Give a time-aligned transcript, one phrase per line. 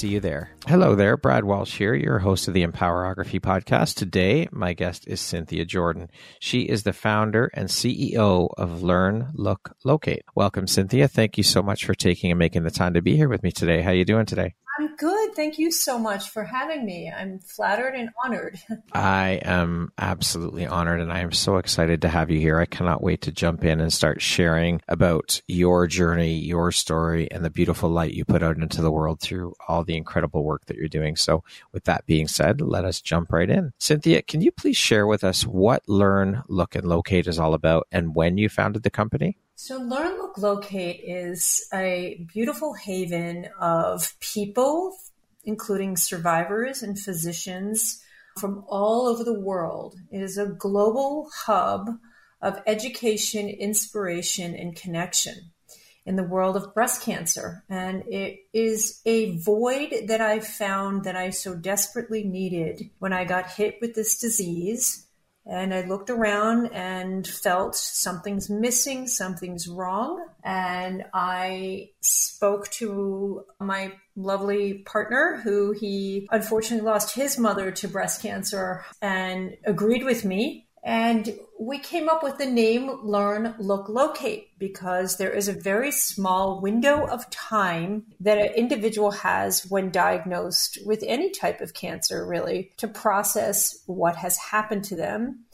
[0.07, 0.51] you there.
[0.67, 3.95] Hello there, Brad Walsh here, your host of the Empowerography podcast.
[3.95, 6.09] Today, my guest is Cynthia Jordan.
[6.39, 10.23] She is the founder and CEO of Learn, Look, Locate.
[10.35, 11.07] Welcome, Cynthia.
[11.07, 13.51] Thank you so much for taking and making the time to be here with me
[13.51, 13.81] today.
[13.81, 14.53] How are you doing today?
[14.79, 15.33] I'm good.
[15.33, 17.11] Thank you so much for having me.
[17.11, 18.59] I'm flattered and honored.
[18.93, 22.59] I am absolutely honored and I am so excited to have you here.
[22.59, 27.43] I cannot wait to jump in and start sharing about your journey, your story, and
[27.43, 30.77] the beautiful light you put out into the world through all the incredible work that
[30.77, 31.15] you're doing.
[31.15, 33.73] So, with that being said, let us jump right in.
[33.79, 37.87] Cynthia, can you please share with us what Learn, Look, and Locate is all about
[37.91, 39.39] and when you founded the company?
[39.63, 44.97] So, Learn, Look, Locate is a beautiful haven of people,
[45.43, 48.01] including survivors and physicians
[48.39, 49.97] from all over the world.
[50.09, 51.91] It is a global hub
[52.41, 55.51] of education, inspiration, and connection
[56.07, 57.63] in the world of breast cancer.
[57.69, 63.25] And it is a void that I found that I so desperately needed when I
[63.25, 65.05] got hit with this disease
[65.45, 70.25] and I looked around and felt something's missing, something's wrong.
[70.43, 78.21] And I spoke to my lovely partner who he unfortunately lost his mother to breast
[78.21, 84.57] cancer and agreed with me and we came up with the name Learn, Look, Locate
[84.57, 90.79] because there is a very small window of time that an individual has when diagnosed
[90.83, 95.45] with any type of cancer, really, to process what has happened to them.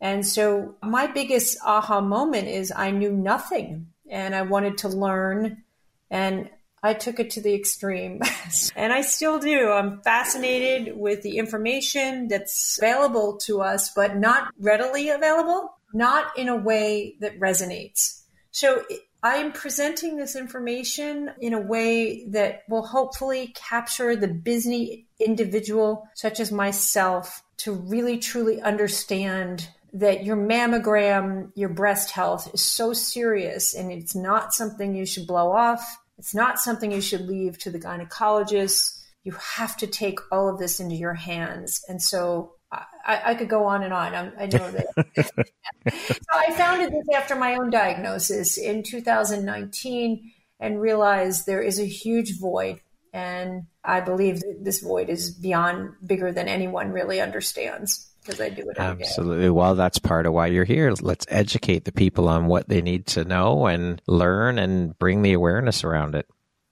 [0.00, 5.62] And so my biggest aha moment is I knew nothing and I wanted to learn.
[6.10, 6.48] And
[6.82, 8.20] I took it to the extreme.
[8.76, 9.70] and I still do.
[9.70, 16.48] I'm fascinated with the information that's available to us, but not readily available, not in
[16.48, 18.22] a way that resonates.
[18.50, 18.82] So
[19.22, 26.08] I am presenting this information in a way that will hopefully capture the busy individual,
[26.14, 32.92] such as myself, to really truly understand that your mammogram, your breast health is so
[32.94, 37.56] serious and it's not something you should blow off it's not something you should leave
[37.60, 39.02] to the gynecologist.
[39.24, 41.82] You have to take all of this into your hands.
[41.88, 44.14] And so I, I could go on and on.
[44.14, 45.16] I'm, i know that.
[45.90, 51.86] so I founded this after my own diagnosis in 2019 and realized there is a
[51.86, 52.80] huge void.
[53.14, 58.48] And I believe that this void is beyond bigger than anyone really understands because I
[58.48, 59.44] do it absolutely.
[59.44, 59.50] Day.
[59.50, 60.92] Well, that's part of why you're here.
[61.00, 65.32] Let's educate the people on what they need to know and learn and bring the
[65.32, 66.26] awareness around it.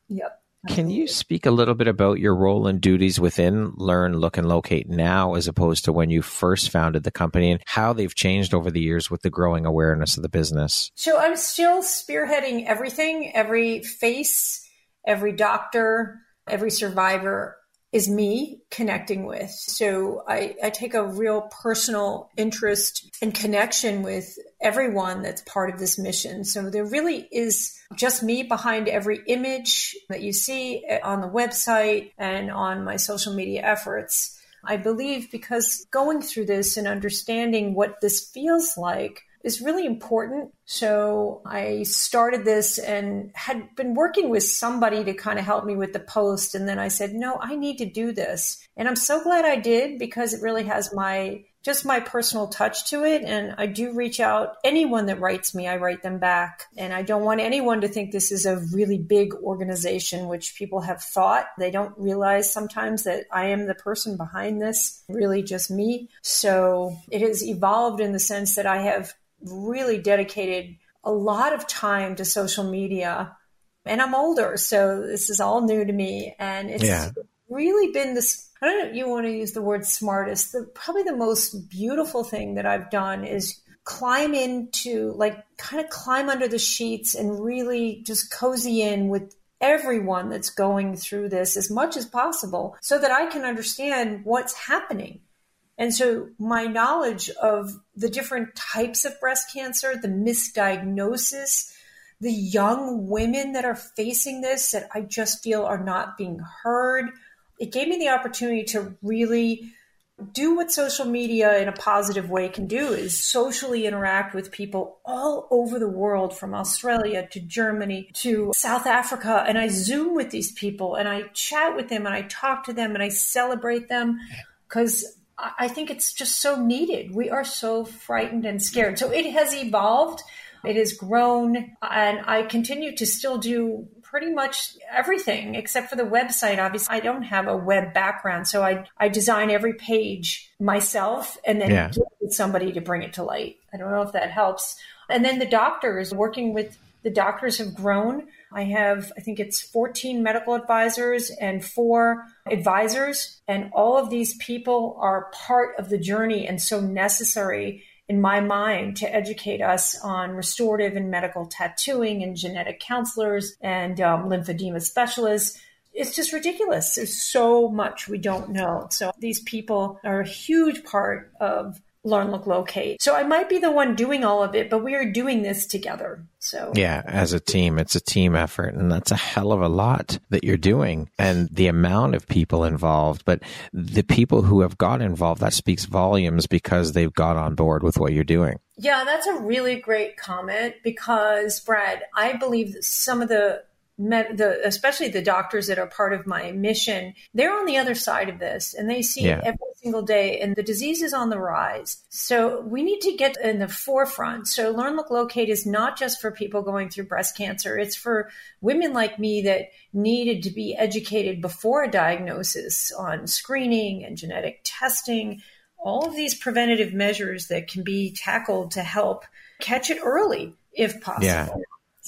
[0.08, 0.34] Yep.
[0.68, 4.48] Can you speak a little bit about your role and duties within Learn, Look, and
[4.48, 8.52] Locate now, as opposed to when you first founded the company, and how they've changed
[8.52, 10.90] over the years with the growing awareness of the business?
[10.96, 14.68] So I'm still spearheading everything, every face,
[15.06, 17.57] every doctor, every survivor
[17.92, 19.50] is me connecting with.
[19.50, 25.78] So I, I, take a real personal interest and connection with everyone that's part of
[25.78, 26.44] this mission.
[26.44, 31.28] So there really is just me behind every image that you see eh, on the
[31.28, 34.38] website and on my social media efforts.
[34.62, 40.52] I believe because going through this and understanding what this feels like is really important.
[40.64, 45.76] So I started this and had been working with somebody to kind of help me
[45.76, 46.54] with the post.
[46.54, 48.58] And then I said, no, I need to do this.
[48.76, 52.88] And I'm so glad I did because it really has my just my personal touch
[52.90, 53.22] to it.
[53.24, 54.56] And I do reach out.
[54.64, 56.64] Anyone that writes me, I write them back.
[56.76, 60.80] And I don't want anyone to think this is a really big organization, which people
[60.80, 61.46] have thought.
[61.58, 66.08] They don't realize sometimes that I am the person behind this, really just me.
[66.22, 69.12] So it has evolved in the sense that I have
[69.42, 73.36] really dedicated a lot of time to social media
[73.86, 76.34] And I'm older, so this is all new to me.
[76.38, 77.10] And it's yeah.
[77.48, 80.52] really been this I don't know if you want to use the word smartest.
[80.52, 85.90] The, probably the most beautiful thing that I've done is climb into, like, kind of
[85.90, 91.56] climb under the sheets and really just cozy in with everyone that's going through this
[91.56, 95.20] as much as possible so that I can understand what's happening.
[95.78, 101.72] And so my knowledge of the different types of breast cancer, the misdiagnosis,
[102.20, 107.10] the young women that are facing this that I just feel are not being heard,
[107.60, 109.72] it gave me the opportunity to really
[110.32, 114.98] do what social media in a positive way can do is socially interact with people
[115.04, 119.44] all over the world from Australia to Germany to South Africa.
[119.46, 122.72] And I zoom with these people and I chat with them and I talk to
[122.72, 124.18] them and I celebrate them.
[124.68, 125.04] Cuz
[125.38, 127.14] I think it's just so needed.
[127.14, 128.98] We are so frightened and scared.
[128.98, 130.22] So it has evolved.
[130.64, 136.02] It has grown and I continue to still do pretty much everything except for the
[136.02, 136.58] website.
[136.58, 141.60] Obviously, I don't have a web background, so I I design every page myself and
[141.60, 141.90] then yeah.
[142.20, 143.56] get somebody to bring it to light.
[143.72, 144.76] I don't know if that helps.
[145.08, 148.26] And then the doctors working with the doctors have grown.
[148.52, 153.40] I have, I think it's 14 medical advisors and four advisors.
[153.46, 158.40] And all of these people are part of the journey and so necessary in my
[158.40, 164.80] mind to educate us on restorative and medical tattooing and genetic counselors and um, lymphedema
[164.80, 165.60] specialists.
[165.92, 166.94] It's just ridiculous.
[166.94, 168.86] There's so much we don't know.
[168.90, 173.02] So these people are a huge part of learn, look, locate.
[173.02, 175.66] So I might be the one doing all of it, but we are doing this
[175.66, 176.22] together.
[176.48, 179.68] So yeah, as a team, it's a team effort and that's a hell of a
[179.68, 183.42] lot that you're doing and the amount of people involved, but
[183.74, 187.98] the people who have got involved, that speaks volumes because they've got on board with
[187.98, 188.58] what you're doing.
[188.78, 193.64] Yeah, that's a really great comment because Brad, I believe that some of the
[193.98, 198.28] the, especially the doctors that are part of my mission, they're on the other side
[198.28, 199.40] of this and they see yeah.
[199.44, 202.04] every single day and the disease is on the rise.
[202.08, 204.46] So we need to get in the forefront.
[204.46, 207.76] So Learn, Look, Locate is not just for people going through breast cancer.
[207.76, 208.30] It's for
[208.60, 214.60] women like me that needed to be educated before a diagnosis on screening and genetic
[214.62, 215.42] testing,
[215.76, 219.24] all of these preventative measures that can be tackled to help
[219.60, 221.26] catch it early if possible.
[221.26, 221.48] Yeah.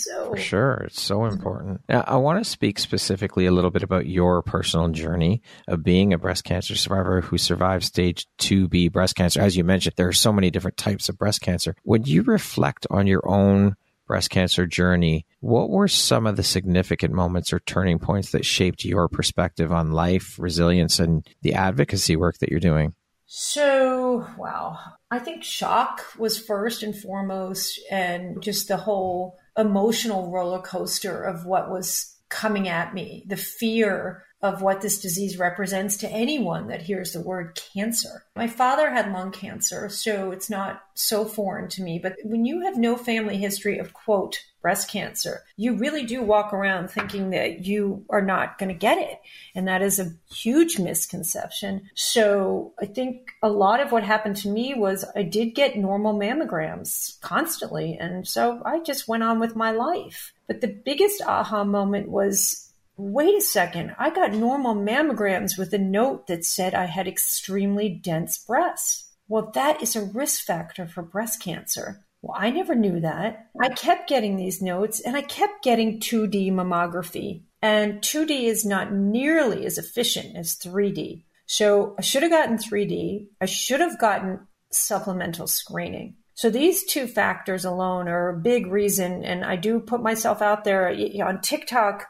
[0.03, 1.35] So for sure, it's so mm-hmm.
[1.35, 1.81] important.
[1.89, 6.13] Now, I want to speak specifically a little bit about your personal journey of being
[6.13, 9.41] a breast cancer survivor who survived stage 2B breast cancer.
[9.41, 11.75] As you mentioned, there are so many different types of breast cancer.
[11.83, 13.77] When you reflect on your own
[14.07, 18.85] breast cancer journey, what were some of the significant moments or turning points that shaped
[18.85, 22.95] your perspective on life, resilience, and the advocacy work that you're doing?
[23.27, 24.77] So, wow.
[25.13, 31.47] I think shock was first and foremost, and just the whole emotional roller coaster of
[31.47, 36.83] what was coming at me, the fear of what this disease represents to anyone that
[36.83, 38.25] hears the word cancer.
[38.35, 41.99] My father had lung cancer, so it's not so foreign to me.
[41.99, 46.53] But when you have no family history of, quote, breast cancer, you really do walk
[46.53, 49.21] around thinking that you are not going to get it.
[49.55, 51.89] And that is a huge misconception.
[51.95, 56.15] So I think a lot of what happened to me was I did get normal
[56.15, 57.97] mammograms constantly.
[57.99, 60.33] And so I just went on with my life.
[60.47, 65.79] But the biggest aha moment was wait a second, I got normal mammograms with a
[65.79, 69.11] note that said I had extremely dense breasts.
[69.27, 72.05] Well, that is a risk factor for breast cancer.
[72.23, 73.47] Well, I never knew that.
[73.61, 73.77] I mm.
[73.77, 77.43] kept getting these notes and I kept getting 2D mammography.
[77.63, 81.25] And 2D is not nearly as efficient as 3D.
[81.47, 83.27] So I should have gotten 3D.
[83.41, 86.17] I should have gotten supplemental screening.
[86.35, 89.25] So these two factors alone are a big reason.
[89.25, 90.89] And I do put myself out there
[91.25, 92.07] on TikTok.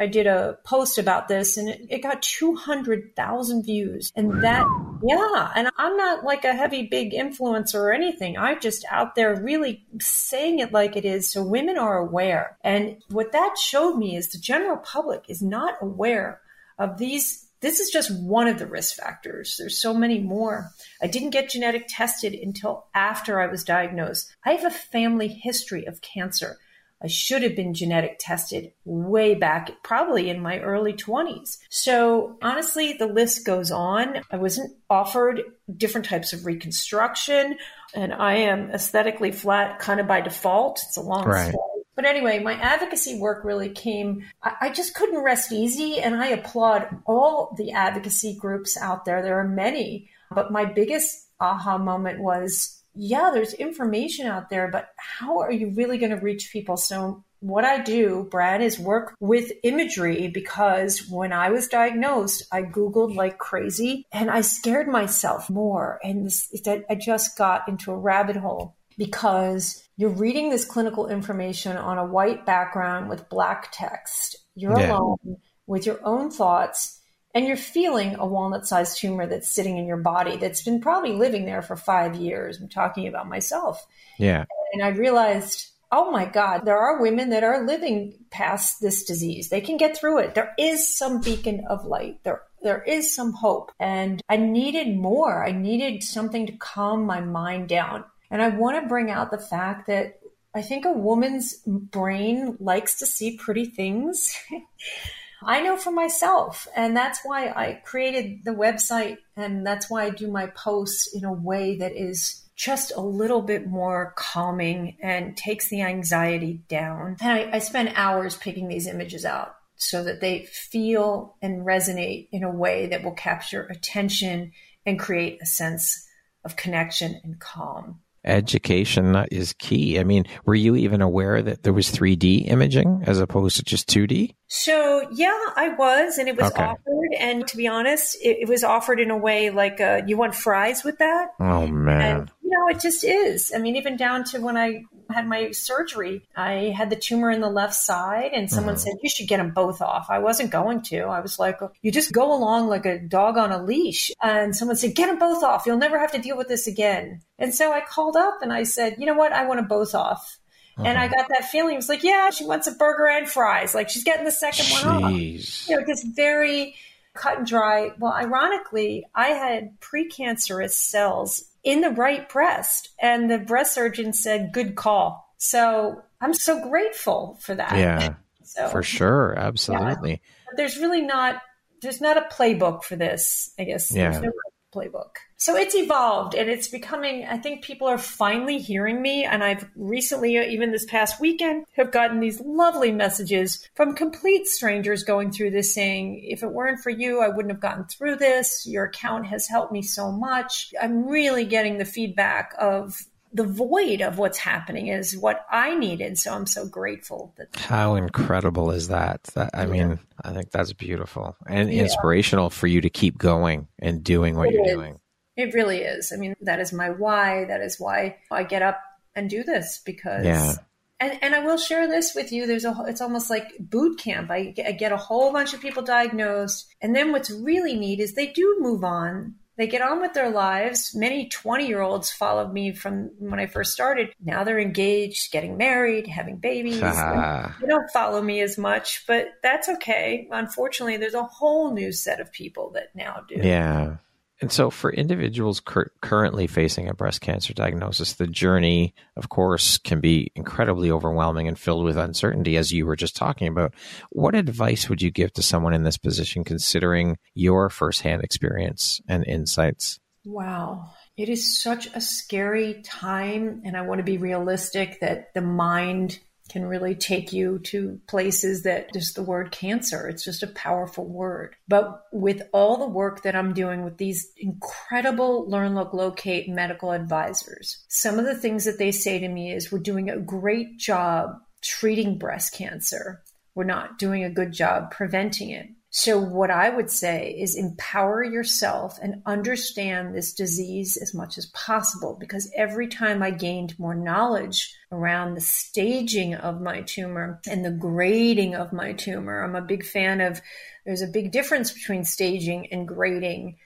[0.00, 4.10] I did a post about this and it, it got 200,000 views.
[4.16, 4.66] And that,
[5.04, 5.52] yeah.
[5.54, 8.38] And I'm not like a heavy, big influencer or anything.
[8.38, 12.56] I'm just out there really saying it like it is so women are aware.
[12.64, 16.40] And what that showed me is the general public is not aware
[16.78, 19.56] of these this is just one of the risk factors.
[19.58, 20.70] There's so many more.
[21.02, 24.34] I didn't get genetic tested until after I was diagnosed.
[24.44, 26.56] I have a family history of cancer.
[27.02, 31.58] I should have been genetic tested way back, probably in my early 20s.
[31.70, 34.20] So honestly, the list goes on.
[34.30, 35.42] I wasn't offered
[35.74, 37.56] different types of reconstruction,
[37.94, 40.80] and I am aesthetically flat kind of by default.
[40.86, 41.48] It's a long right.
[41.48, 41.64] story.
[41.96, 46.00] But anyway, my advocacy work really came, I, I just couldn't rest easy.
[46.00, 49.22] And I applaud all the advocacy groups out there.
[49.22, 50.08] There are many.
[50.30, 55.70] But my biggest aha moment was yeah, there's information out there, but how are you
[55.70, 56.76] really going to reach people?
[56.76, 62.60] So what I do, Brad, is work with imagery because when I was diagnosed, I
[62.62, 65.98] Googled like crazy and I scared myself more.
[66.04, 71.78] And this, I just got into a rabbit hole because you're reading this clinical information
[71.78, 74.36] on a white background with black text.
[74.54, 74.92] You're yeah.
[74.92, 76.99] alone with your own thoughts
[77.34, 81.12] and you're feeling a walnut sized tumor that's sitting in your body that's been probably
[81.12, 82.58] living there for five years.
[82.60, 83.86] I'm talking about myself.
[84.18, 84.44] Yeah.
[84.72, 89.48] And I realized oh my God, there are women that are living past this disease.
[89.48, 90.34] They can get through it.
[90.34, 92.22] There is some beacon of light.
[92.22, 93.72] There there is some hope.
[93.80, 95.44] And I needed more.
[95.44, 98.04] I needed something to calm my mind down.
[98.30, 100.20] And I want to bring out the fact that
[100.54, 104.36] I think a woman's brain likes to see pretty things.
[105.42, 106.66] I know for myself.
[106.76, 109.18] And that's why I created the website.
[109.36, 113.40] And that's why I do my posts in a way that is just a little
[113.40, 117.16] bit more calming and takes the anxiety down.
[117.22, 122.28] And I, I spend hours picking these images out so that they feel and resonate
[122.32, 124.52] in a way that will capture attention
[124.84, 126.06] and create a sense
[126.44, 129.98] of connection and calm education is key.
[129.98, 133.88] I mean, were you even aware that there was 3D imaging as opposed to just
[133.88, 134.34] 2D?
[134.46, 136.64] So, yeah, I was, and it was okay.
[136.64, 137.14] offered.
[137.18, 140.34] And to be honest, it, it, was offered in a way like, uh, you want
[140.34, 141.28] fries with that?
[141.38, 142.20] Oh, man.
[142.20, 143.52] And, you know, it just is.
[143.54, 147.40] I mean, even down to when I had my surgery, I had the tumor in
[147.40, 148.82] the left side, and someone mm-hmm.
[148.82, 150.06] said, You should get them both off.
[150.10, 151.00] I wasn't going to.
[151.02, 154.10] I was like, You just go along like a dog on a leash.
[154.22, 155.66] And someone said, Get them both off.
[155.66, 157.22] You'll never have to deal with this again.
[157.38, 159.32] And so I called up and I said, You know what?
[159.32, 160.38] I want them both off.
[160.76, 160.88] Uh-huh.
[160.88, 161.74] And I got that feeling.
[161.74, 163.74] It was like, yeah, she wants a burger and fries.
[163.74, 164.84] Like she's getting the second Jeez.
[164.84, 165.68] one off.
[165.68, 166.74] You know, just very
[167.14, 167.90] cut and dry.
[167.98, 172.90] Well, ironically, I had precancerous cells in the right breast.
[173.00, 175.34] And the breast surgeon said, good call.
[175.38, 177.76] So I'm so grateful for that.
[177.76, 178.14] Yeah.
[178.44, 179.34] so, for sure.
[179.38, 180.10] Absolutely.
[180.10, 180.52] Yeah.
[180.56, 181.42] There's really not,
[181.82, 183.90] there's not a playbook for this, I guess.
[183.92, 184.10] Yeah.
[184.10, 184.32] There's no
[184.74, 185.16] playbook.
[185.40, 189.24] So it's evolved and it's becoming, I think people are finally hearing me.
[189.24, 195.02] And I've recently, even this past weekend, have gotten these lovely messages from complete strangers
[195.02, 198.66] going through this saying, if it weren't for you, I wouldn't have gotten through this.
[198.66, 200.74] Your account has helped me so much.
[200.80, 203.00] I'm really getting the feedback of
[203.32, 206.18] the void of what's happening is what I needed.
[206.18, 207.56] So I'm so grateful that.
[207.56, 209.22] How incredible is that?
[209.34, 209.66] that I yeah.
[209.66, 211.84] mean, I think that's beautiful and yeah.
[211.84, 214.72] inspirational for you to keep going and doing what it you're is.
[214.72, 214.99] doing.
[215.40, 216.12] It really is.
[216.12, 217.44] I mean, that is my why.
[217.44, 218.80] That is why I get up
[219.14, 220.24] and do this because.
[220.24, 220.54] Yeah.
[221.02, 222.46] And, and I will share this with you.
[222.46, 224.30] There's a, it's almost like boot camp.
[224.30, 226.74] I, I get a whole bunch of people diagnosed.
[226.82, 230.30] And then what's really neat is they do move on they get on with their
[230.30, 230.94] lives.
[230.94, 234.14] Many 20 year olds followed me from when I first started.
[234.18, 236.80] Now they're engaged, getting married, having babies.
[236.82, 237.54] Ah.
[237.60, 240.26] They don't follow me as much, but that's okay.
[240.30, 243.34] Unfortunately, there's a whole new set of people that now do.
[243.34, 243.96] Yeah.
[244.40, 249.76] And so, for individuals cur- currently facing a breast cancer diagnosis, the journey, of course,
[249.76, 253.74] can be incredibly overwhelming and filled with uncertainty, as you were just talking about.
[254.10, 259.26] What advice would you give to someone in this position, considering your firsthand experience and
[259.26, 260.00] insights?
[260.24, 260.90] Wow.
[261.16, 263.62] It is such a scary time.
[263.64, 266.18] And I want to be realistic that the mind
[266.50, 271.06] can really take you to places that just the word cancer, it's just a powerful
[271.06, 271.54] word.
[271.68, 276.90] But with all the work that I'm doing with these incredible Learn, Look, Locate medical
[276.92, 280.78] advisors, some of the things that they say to me is we're doing a great
[280.78, 283.22] job treating breast cancer.
[283.54, 285.66] We're not doing a good job preventing it.
[285.92, 291.46] So, what I would say is empower yourself and understand this disease as much as
[291.46, 297.64] possible because every time I gained more knowledge around the staging of my tumor and
[297.64, 300.40] the grading of my tumor, I'm a big fan of
[300.86, 303.56] there's a big difference between staging and grading.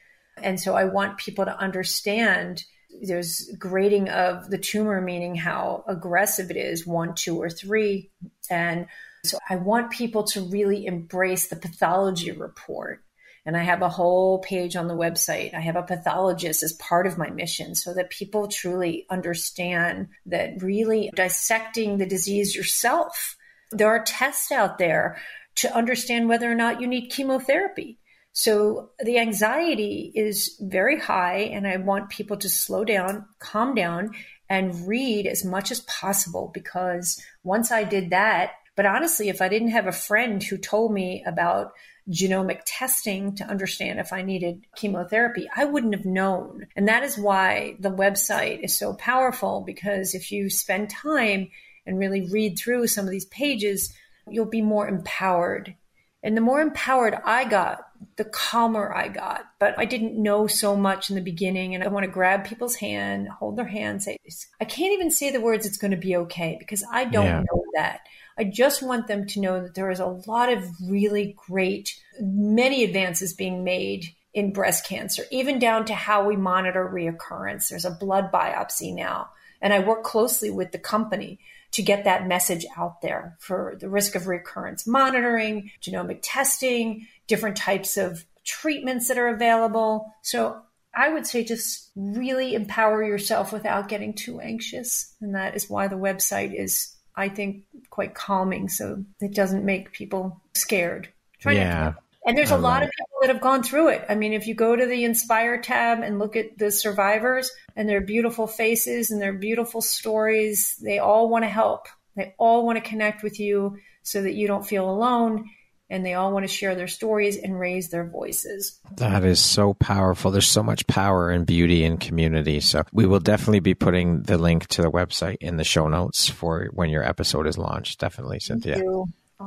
[0.42, 2.64] And so, I want people to understand
[3.02, 8.10] there's grading of the tumor, meaning how aggressive it is one, two, or three.
[8.48, 8.86] And
[9.24, 13.02] so I want people to really embrace the pathology report.
[13.46, 15.52] And I have a whole page on the website.
[15.54, 20.62] I have a pathologist as part of my mission so that people truly understand that
[20.62, 23.36] really dissecting the disease yourself.
[23.70, 25.18] There are tests out there
[25.56, 27.98] to understand whether or not you need chemotherapy.
[28.32, 34.10] So the anxiety is very high, and I want people to slow down, calm down,
[34.48, 39.48] and read as much as possible because once I did that, but honestly, if I
[39.48, 41.72] didn't have a friend who told me about
[42.10, 46.66] genomic testing to understand if I needed chemotherapy, I wouldn't have known.
[46.76, 51.50] And that is why the website is so powerful because if you spend time
[51.86, 53.92] and really read through some of these pages,
[54.28, 55.74] you'll be more empowered.
[56.22, 57.80] And the more empowered I got,
[58.16, 59.44] the calmer I got.
[59.58, 61.74] But I didn't know so much in the beginning.
[61.74, 64.18] And I want to grab people's hand, hold their hand, say,
[64.60, 67.40] I can't even say the words, it's going to be okay, because I don't yeah.
[67.40, 68.00] know that.
[68.36, 72.82] I just want them to know that there is a lot of really great, many
[72.82, 77.68] advances being made in breast cancer, even down to how we monitor reoccurrence.
[77.68, 79.30] There's a blood biopsy now.
[79.62, 81.38] And I work closely with the company
[81.74, 87.56] to get that message out there for the risk of recurrence monitoring, genomic testing, different
[87.56, 90.14] types of treatments that are available.
[90.22, 90.62] So
[90.94, 95.16] I would say just really empower yourself without getting too anxious.
[95.20, 98.68] And that is why the website is, I think, quite calming.
[98.68, 101.08] So it doesn't make people scared.
[101.40, 101.94] Try yeah.
[102.26, 104.04] And there's a lot of people that have gone through it.
[104.08, 107.88] I mean, if you go to the Inspire tab and look at the survivors and
[107.88, 111.86] their beautiful faces and their beautiful stories, they all want to help.
[112.16, 115.50] They all want to connect with you so that you don't feel alone.
[115.90, 118.80] And they all want to share their stories and raise their voices.
[118.96, 120.30] That is so powerful.
[120.30, 122.60] There's so much power and beauty in community.
[122.60, 126.26] So we will definitely be putting the link to the website in the show notes
[126.26, 128.00] for when your episode is launched.
[128.00, 128.82] Definitely, Cynthia.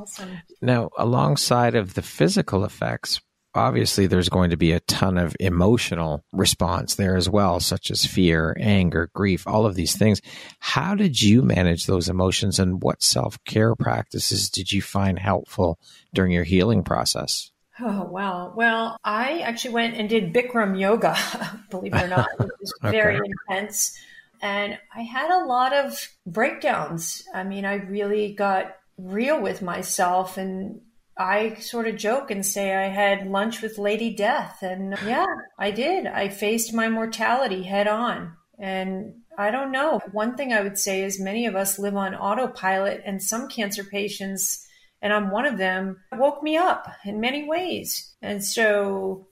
[0.01, 0.42] Awesome.
[0.62, 3.22] Now, alongside of the physical effects,
[3.58, 8.06] obviously there's going to be a ton of emotional response there as well, such as
[8.06, 10.22] fear, anger, grief, all of these things.
[10.60, 15.80] How did you manage those emotions and what self care practices did you find helpful
[16.13, 17.51] during your healing process?
[17.80, 18.54] Oh, wow.
[18.56, 21.16] Well, I actually went and did Bikram yoga,
[21.70, 22.27] believe it or not.
[22.39, 22.92] It was okay.
[22.92, 23.98] very intense.
[24.42, 27.24] And I had a lot of breakdowns.
[27.34, 30.82] I mean, I really got real with myself and
[31.18, 34.60] I sort of joke and say I had lunch with Lady Death.
[34.62, 35.25] And yeah,
[35.58, 36.06] I did.
[36.06, 38.34] I faced my mortality head on.
[38.60, 40.00] And I don't know.
[40.12, 43.84] One thing I would say is many of us live on autopilot, and some cancer
[43.84, 44.66] patients,
[45.01, 48.16] and I'm one of them, woke me up in many ways.
[48.22, 49.27] And so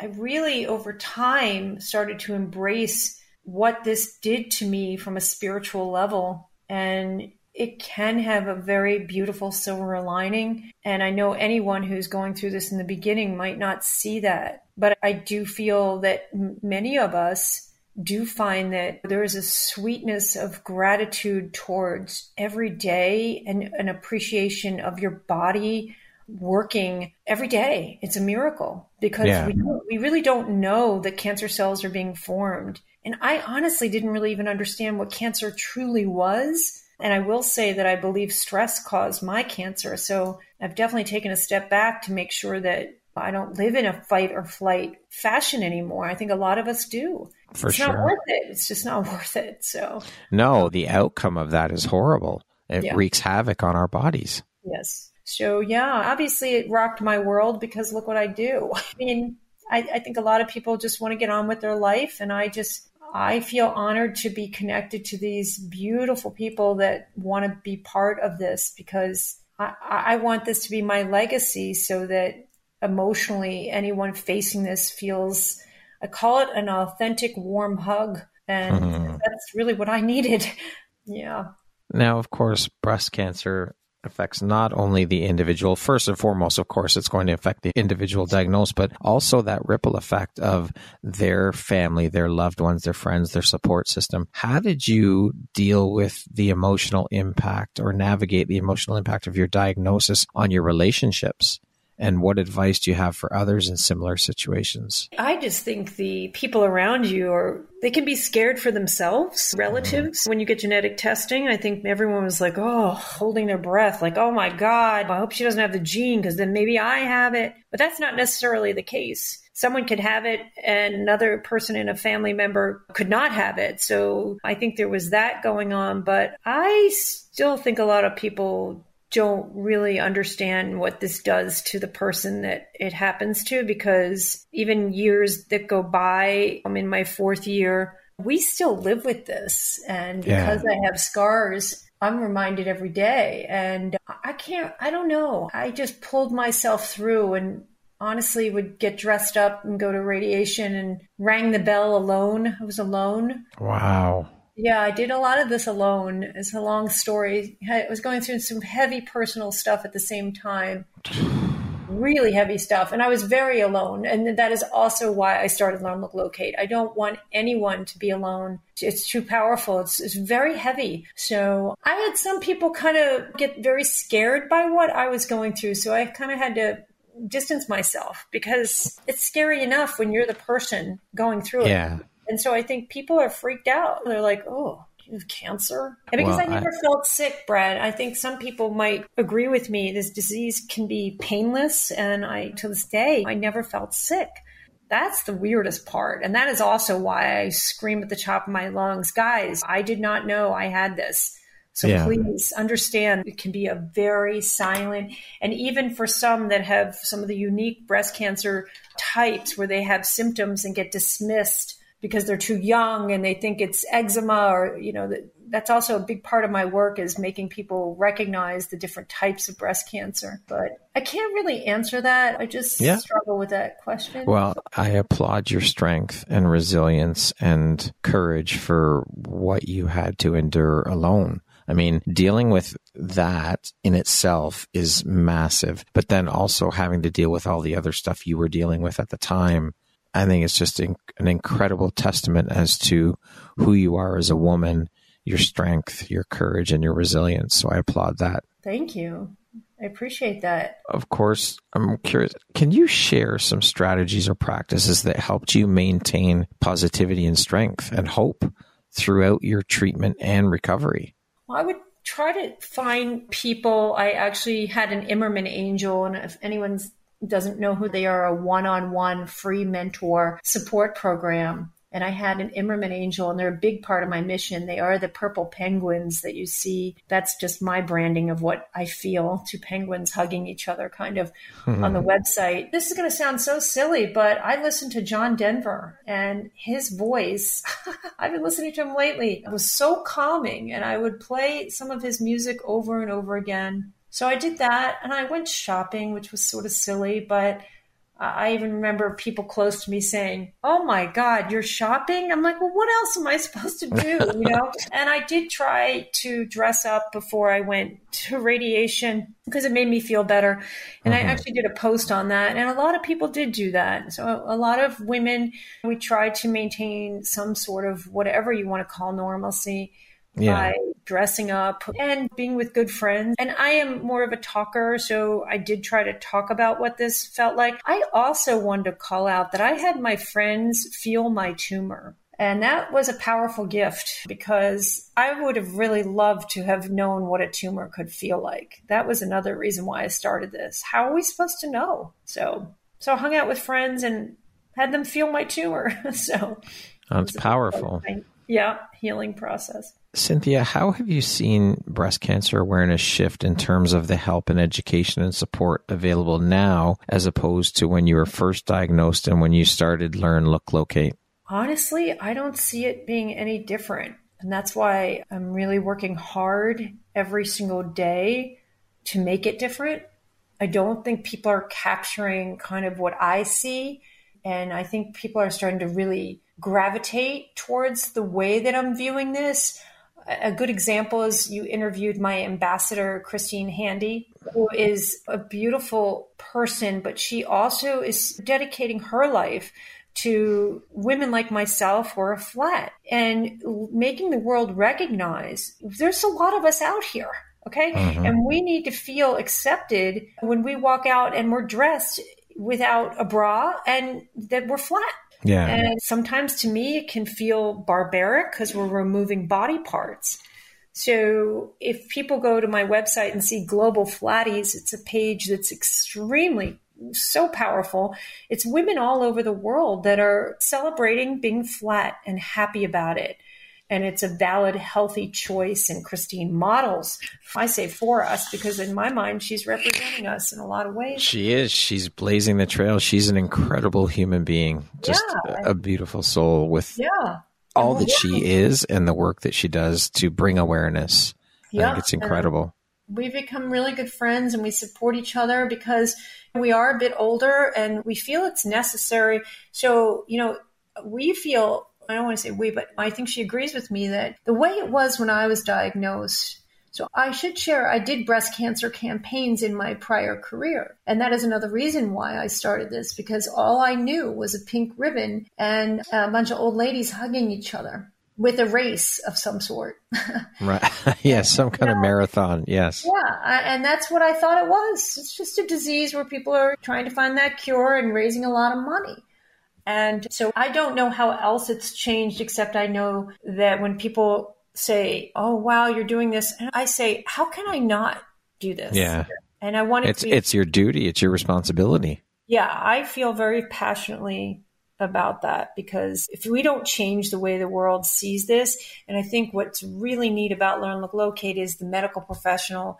[0.00, 5.90] I really, over time, started to embrace what this did to me from a spiritual
[5.90, 6.50] level.
[6.68, 10.72] And it can have a very beautiful silver lining.
[10.84, 14.64] And I know anyone who's going through this in the beginning might not see that.
[14.76, 16.30] But I do feel that
[16.62, 17.70] many of us
[18.02, 24.80] do find that there is a sweetness of gratitude towards every day and an appreciation
[24.80, 25.94] of your body
[26.26, 28.00] working every day.
[28.02, 29.46] It's a miracle because yeah.
[29.46, 29.54] we,
[29.88, 32.80] we really don't know that cancer cells are being formed.
[33.04, 37.74] And I honestly didn't really even understand what cancer truly was and I will say
[37.74, 39.96] that I believe stress caused my cancer.
[39.96, 43.86] So I've definitely taken a step back to make sure that I don't live in
[43.86, 46.06] a fight or flight fashion anymore.
[46.06, 47.30] I think a lot of us do.
[47.54, 47.88] For it's sure.
[47.88, 48.50] not worth it.
[48.50, 49.64] It's just not worth it.
[49.64, 52.42] So No, the outcome of that is horrible.
[52.68, 52.94] It yeah.
[52.94, 54.42] wreaks havoc on our bodies.
[54.64, 55.12] Yes.
[55.24, 58.70] So yeah, obviously it rocked my world because look what I do.
[58.74, 59.36] I mean,
[59.70, 62.18] I, I think a lot of people just want to get on with their life
[62.20, 67.44] and I just I feel honored to be connected to these beautiful people that want
[67.44, 72.08] to be part of this because I, I want this to be my legacy so
[72.08, 72.48] that
[72.82, 75.62] emotionally anyone facing this feels,
[76.02, 78.20] I call it an authentic warm hug.
[78.48, 79.10] And mm-hmm.
[79.12, 80.44] that's really what I needed.
[81.06, 81.44] yeah.
[81.92, 86.96] Now, of course, breast cancer affects not only the individual, first and foremost, of course,
[86.96, 92.08] it's going to affect the individual diagnosed, but also that ripple effect of their family,
[92.08, 94.28] their loved ones, their friends, their support system.
[94.32, 99.46] How did you deal with the emotional impact or navigate the emotional impact of your
[99.46, 101.60] diagnosis on your relationships?
[101.98, 105.08] And what advice do you have for others in similar situations?
[105.18, 110.20] I just think the people around you are they can be scared for themselves, relatives.
[110.20, 110.30] Mm-hmm.
[110.30, 114.16] When you get genetic testing, I think everyone was like, "Oh, holding their breath, like,
[114.16, 117.34] "Oh my god, I hope she doesn't have the gene because then maybe I have
[117.34, 119.40] it." But that's not necessarily the case.
[119.52, 123.80] Someone could have it and another person in a family member could not have it.
[123.80, 128.16] So I think there was that going on, but I still think a lot of
[128.16, 134.44] people don't really understand what this does to the person that it happens to because
[134.52, 139.80] even years that go by, I'm in my fourth year, we still live with this.
[139.88, 140.72] And because yeah.
[140.72, 143.46] I have scars, I'm reminded every day.
[143.48, 145.48] And I can't, I don't know.
[145.54, 147.64] I just pulled myself through and
[148.00, 152.56] honestly would get dressed up and go to radiation and rang the bell alone.
[152.60, 153.44] I was alone.
[153.60, 154.28] Wow.
[154.56, 156.22] Yeah, I did a lot of this alone.
[156.22, 157.58] It's a long story.
[157.68, 160.84] I was going through some heavy personal stuff at the same time.
[161.88, 162.92] really heavy stuff.
[162.92, 164.06] And I was very alone.
[164.06, 166.54] And that is also why I started Learn Look Locate.
[166.58, 168.60] I don't want anyone to be alone.
[168.80, 169.80] It's too powerful.
[169.80, 171.06] It's, it's very heavy.
[171.14, 175.54] So I had some people kind of get very scared by what I was going
[175.54, 175.74] through.
[175.74, 176.84] So I kind of had to
[177.28, 181.68] distance myself because it's scary enough when you're the person going through it.
[182.28, 184.04] And so I think people are freaked out.
[184.04, 185.98] They're like, oh, you have cancer?
[186.12, 186.80] And because well, I never I...
[186.80, 189.92] felt sick, Brad, I think some people might agree with me.
[189.92, 191.90] This disease can be painless.
[191.90, 194.30] And I, to this day, I never felt sick.
[194.88, 196.22] That's the weirdest part.
[196.22, 199.82] And that is also why I scream at the top of my lungs, guys, I
[199.82, 201.38] did not know I had this.
[201.74, 202.04] So yeah.
[202.04, 207.20] please understand it can be a very silent, and even for some that have some
[207.20, 211.73] of the unique breast cancer types where they have symptoms and get dismissed
[212.04, 215.96] because they're too young and they think it's eczema or you know that that's also
[215.96, 219.90] a big part of my work is making people recognize the different types of breast
[219.90, 220.42] cancer.
[220.46, 222.38] But i can't really answer that.
[222.38, 222.98] I just yeah.
[222.98, 224.26] struggle with that question.
[224.26, 230.82] Well i applaud your strength and resilience and courage for what you had to endure
[230.82, 231.40] alone.
[231.66, 237.30] I mean, dealing with that in itself is massive, but then also having to deal
[237.30, 239.72] with all the other stuff you were dealing with at the time
[240.14, 243.16] I think it's just an incredible testament as to
[243.56, 244.88] who you are as a woman,
[245.24, 247.54] your strength, your courage, and your resilience.
[247.56, 248.44] So I applaud that.
[248.62, 249.36] Thank you.
[249.80, 250.78] I appreciate that.
[250.88, 252.32] Of course, I'm curious.
[252.54, 258.08] Can you share some strategies or practices that helped you maintain positivity and strength and
[258.08, 258.44] hope
[258.92, 261.16] throughout your treatment and recovery?
[261.48, 263.94] Well, I would try to find people.
[263.98, 266.92] I actually had an Imerman angel, and if anyone's
[267.28, 271.72] doesn't know who they are, a one on one free mentor support program.
[271.94, 274.66] And I had an Imerman angel, and they're a big part of my mission.
[274.66, 276.96] They are the purple penguins that you see.
[277.06, 281.30] That's just my branding of what I feel two penguins hugging each other kind of
[281.64, 281.84] mm-hmm.
[281.84, 282.72] on the website.
[282.72, 286.90] This is going to sound so silly, but I listened to John Denver and his
[286.90, 287.62] voice.
[288.18, 289.44] I've been listening to him lately.
[289.46, 293.36] It was so calming, and I would play some of his music over and over
[293.36, 297.62] again so I did that and I went shopping, which was sort of silly, but
[298.16, 302.30] I even remember people close to me saying, Oh my God, you're shopping?
[302.30, 304.20] I'm like, Well, what else am I supposed to do?
[304.38, 304.70] You know?
[304.92, 307.98] and I did try to dress up before I went
[308.28, 310.62] to radiation because it made me feel better.
[311.04, 311.30] And I mm-hmm.
[311.30, 312.56] actually did a post on that.
[312.56, 314.12] And a lot of people did do that.
[314.12, 315.50] So a lot of women,
[315.82, 319.90] we tried to maintain some sort of whatever you want to call normalcy
[320.36, 320.72] yeah.
[320.72, 323.36] by dressing up and being with good friends.
[323.38, 326.96] And I am more of a talker, so I did try to talk about what
[326.96, 327.80] this felt like.
[327.84, 332.16] I also wanted to call out that I had my friends feel my tumor.
[332.38, 337.26] And that was a powerful gift because I would have really loved to have known
[337.26, 338.82] what a tumor could feel like.
[338.88, 340.82] That was another reason why I started this.
[340.82, 342.12] How are we supposed to know?
[342.24, 344.36] So, so I hung out with friends and
[344.72, 345.96] had them feel my tumor.
[346.12, 346.60] so
[347.08, 348.02] that's powerful.
[348.48, 349.92] Yeah, healing process.
[350.16, 354.60] Cynthia, how have you seen breast cancer awareness shift in terms of the help and
[354.60, 359.52] education and support available now as opposed to when you were first diagnosed and when
[359.52, 361.14] you started Learn, Look, Locate?
[361.48, 364.14] Honestly, I don't see it being any different.
[364.40, 368.58] And that's why I'm really working hard every single day
[369.06, 370.02] to make it different.
[370.60, 374.02] I don't think people are capturing kind of what I see.
[374.44, 379.32] And I think people are starting to really gravitate towards the way that I'm viewing
[379.32, 379.82] this
[380.26, 387.00] a good example is you interviewed my ambassador, Christine Handy, who is a beautiful person,
[387.00, 389.72] but she also is dedicating her life
[390.14, 396.56] to women like myself who are flat and making the world recognize there's a lot
[396.56, 397.30] of us out here.
[397.66, 397.92] Okay.
[397.92, 398.26] Mm-hmm.
[398.26, 402.20] And we need to feel accepted when we walk out and we're dressed
[402.56, 405.12] without a bra and that we're flat.
[405.44, 405.66] Yeah.
[405.66, 410.38] And sometimes to me, it can feel barbaric because we're removing body parts.
[410.92, 415.72] So if people go to my website and see Global Flatties, it's a page that's
[415.72, 416.78] extremely
[417.12, 418.14] so powerful.
[418.48, 423.36] It's women all over the world that are celebrating being flat and happy about it
[423.90, 425.90] and it's a valid, healthy choice.
[425.90, 427.18] And Christine models,
[427.54, 430.94] I say for us, because in my mind, she's representing us in a lot of
[430.94, 431.22] ways.
[431.22, 431.70] She is.
[431.70, 432.98] She's blazing the trail.
[432.98, 435.62] She's an incredible human being, just yeah.
[435.64, 437.40] a beautiful soul with yeah.
[437.76, 441.34] all that she is and the work that she does to bring awareness.
[441.70, 441.82] Yeah.
[441.82, 442.74] I think it's incredible.
[443.08, 446.16] And we've become really good friends and we support each other because
[446.54, 449.42] we are a bit older and we feel it's necessary.
[449.72, 450.56] So, you know,
[451.04, 454.08] we feel I don't want to say we, but I think she agrees with me
[454.08, 456.60] that the way it was when I was diagnosed,
[456.92, 460.96] So I should share, I did breast cancer campaigns in my prior career.
[461.06, 464.64] And that is another reason why I started this because all I knew was a
[464.64, 469.38] pink ribbon and a bunch of old ladies hugging each other with a race of
[469.38, 469.96] some sort.
[470.60, 470.82] right.
[471.22, 471.96] yes, some kind yeah.
[471.96, 472.64] of marathon.
[472.66, 473.04] Yes.
[473.04, 473.36] Yeah.
[473.44, 475.16] I, and that's what I thought it was.
[475.18, 478.50] It's just a disease where people are trying to find that cure and raising a
[478.50, 479.22] lot of money.
[479.86, 484.56] And so I don't know how else it's changed, except I know that when people
[484.74, 486.52] say, Oh, wow, you're doing this.
[486.58, 488.22] And I say, How can I not
[488.60, 488.96] do this?
[488.96, 489.26] Yeah.
[489.60, 491.08] And I want it it's, be- it's your duty.
[491.08, 492.22] It's your responsibility.
[492.46, 492.70] Yeah.
[492.70, 494.62] I feel very passionately
[495.00, 499.22] about that because if we don't change the way the world sees this, and I
[499.22, 502.98] think what's really neat about Learn Look Locate is the medical professional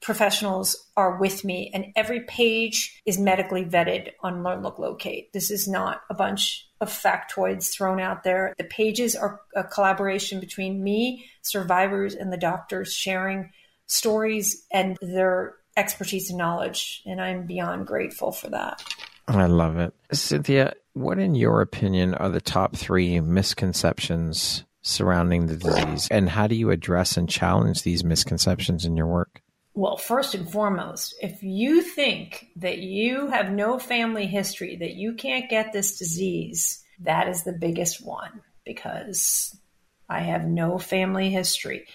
[0.00, 5.32] professionals are with me and every page is medically vetted on Learn Look Locate.
[5.32, 8.54] This is not a bunch of factoids thrown out there.
[8.56, 13.50] The pages are a collaboration between me, survivors, and the doctors sharing
[13.86, 17.02] stories and their expertise and knowledge.
[17.04, 18.82] And I'm beyond grateful for that.
[19.28, 19.94] I love it.
[20.12, 26.08] Cynthia, what, in your opinion, are the top three misconceptions surrounding the disease?
[26.10, 29.42] And how do you address and challenge these misconceptions in your work?
[29.80, 35.14] Well, first and foremost, if you think that you have no family history, that you
[35.14, 39.58] can't get this disease, that is the biggest one because
[40.06, 41.86] I have no family history.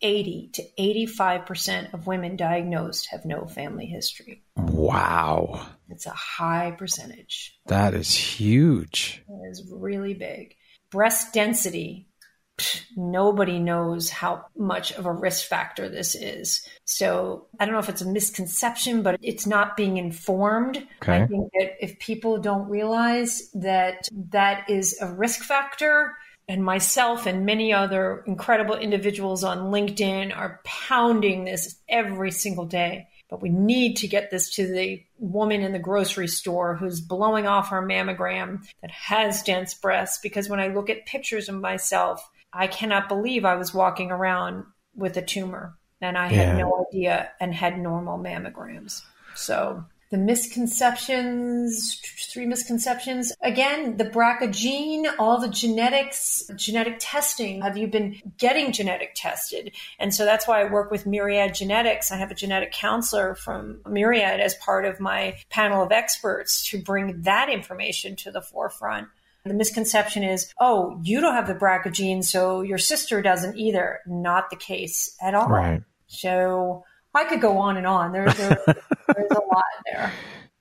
[0.00, 4.42] 80 to 85% of women diagnosed have no family history.
[4.56, 5.66] Wow.
[5.90, 7.60] It's a high percentage.
[7.66, 9.22] That is huge.
[9.28, 10.56] It is really big.
[10.88, 12.08] Breast density,
[12.96, 16.66] nobody knows how much of a risk factor this is.
[16.84, 20.76] So I don't know if it's a misconception, but it's not being informed.
[21.02, 21.22] Okay.
[21.22, 26.16] I think that if people don't realize that that is a risk factor,
[26.48, 33.08] and myself and many other incredible individuals on LinkedIn are pounding this every single day.
[33.30, 37.46] But we need to get this to the woman in the grocery store who's blowing
[37.46, 40.18] off her mammogram that has dense breasts.
[40.22, 44.64] Because when I look at pictures of myself, I cannot believe I was walking around
[44.94, 49.02] with a tumor and I had no idea and had normal mammograms.
[49.34, 52.00] So the misconceptions,
[52.32, 53.32] three misconceptions.
[53.42, 57.62] Again, the BRCA gene, all the genetics, genetic testing.
[57.62, 59.72] Have you been getting genetic tested?
[59.98, 62.12] And so that's why I work with Myriad Genetics.
[62.12, 66.80] I have a genetic counselor from Myriad as part of my panel of experts to
[66.80, 69.08] bring that information to the forefront.
[69.44, 74.00] The misconception is, oh, you don't have the BRCA gene, so your sister doesn't either.
[74.06, 75.48] Not the case at all.
[75.48, 75.82] Right.
[76.06, 78.12] So I could go on and on.
[78.12, 80.12] There, there there's a lot there.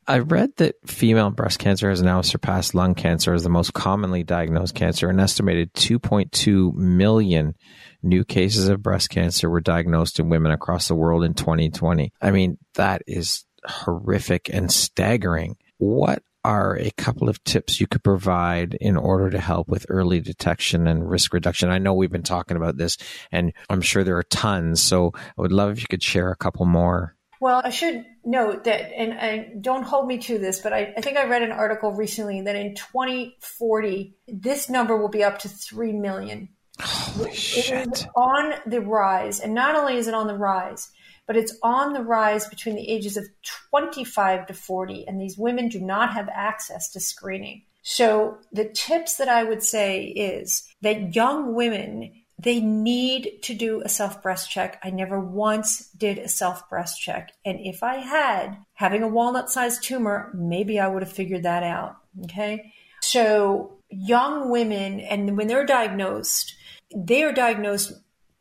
[0.05, 4.23] I read that female breast cancer has now surpassed lung cancer as the most commonly
[4.23, 5.09] diagnosed cancer.
[5.09, 7.55] An estimated 2.2 million
[8.01, 12.11] new cases of breast cancer were diagnosed in women across the world in 2020.
[12.21, 15.55] I mean, that is horrific and staggering.
[15.77, 20.19] What are a couple of tips you could provide in order to help with early
[20.19, 21.69] detection and risk reduction?
[21.69, 22.97] I know we've been talking about this
[23.31, 24.81] and I'm sure there are tons.
[24.81, 27.15] So I would love if you could share a couple more.
[27.39, 31.01] Well, I should note that, and, and don't hold me to this, but I, I,
[31.01, 35.49] think I read an article recently that in 2040, this number will be up to
[35.49, 36.47] 3 million.
[36.79, 37.87] Holy it shit.
[37.91, 39.41] is on the rise.
[39.41, 40.89] And not only is it on the rise,
[41.27, 43.25] but it's on the rise between the ages of
[43.71, 45.07] 25 to 40.
[45.07, 47.63] And these women do not have access to screening.
[47.81, 53.81] So the tips that I would say is that young women they need to do
[53.81, 54.79] a self breast check.
[54.83, 57.31] I never once did a self breast check.
[57.45, 61.63] And if I had, having a walnut sized tumor, maybe I would have figured that
[61.63, 61.97] out.
[62.23, 62.73] Okay.
[63.01, 66.55] So young women, and when they're diagnosed,
[66.95, 67.93] they are diagnosed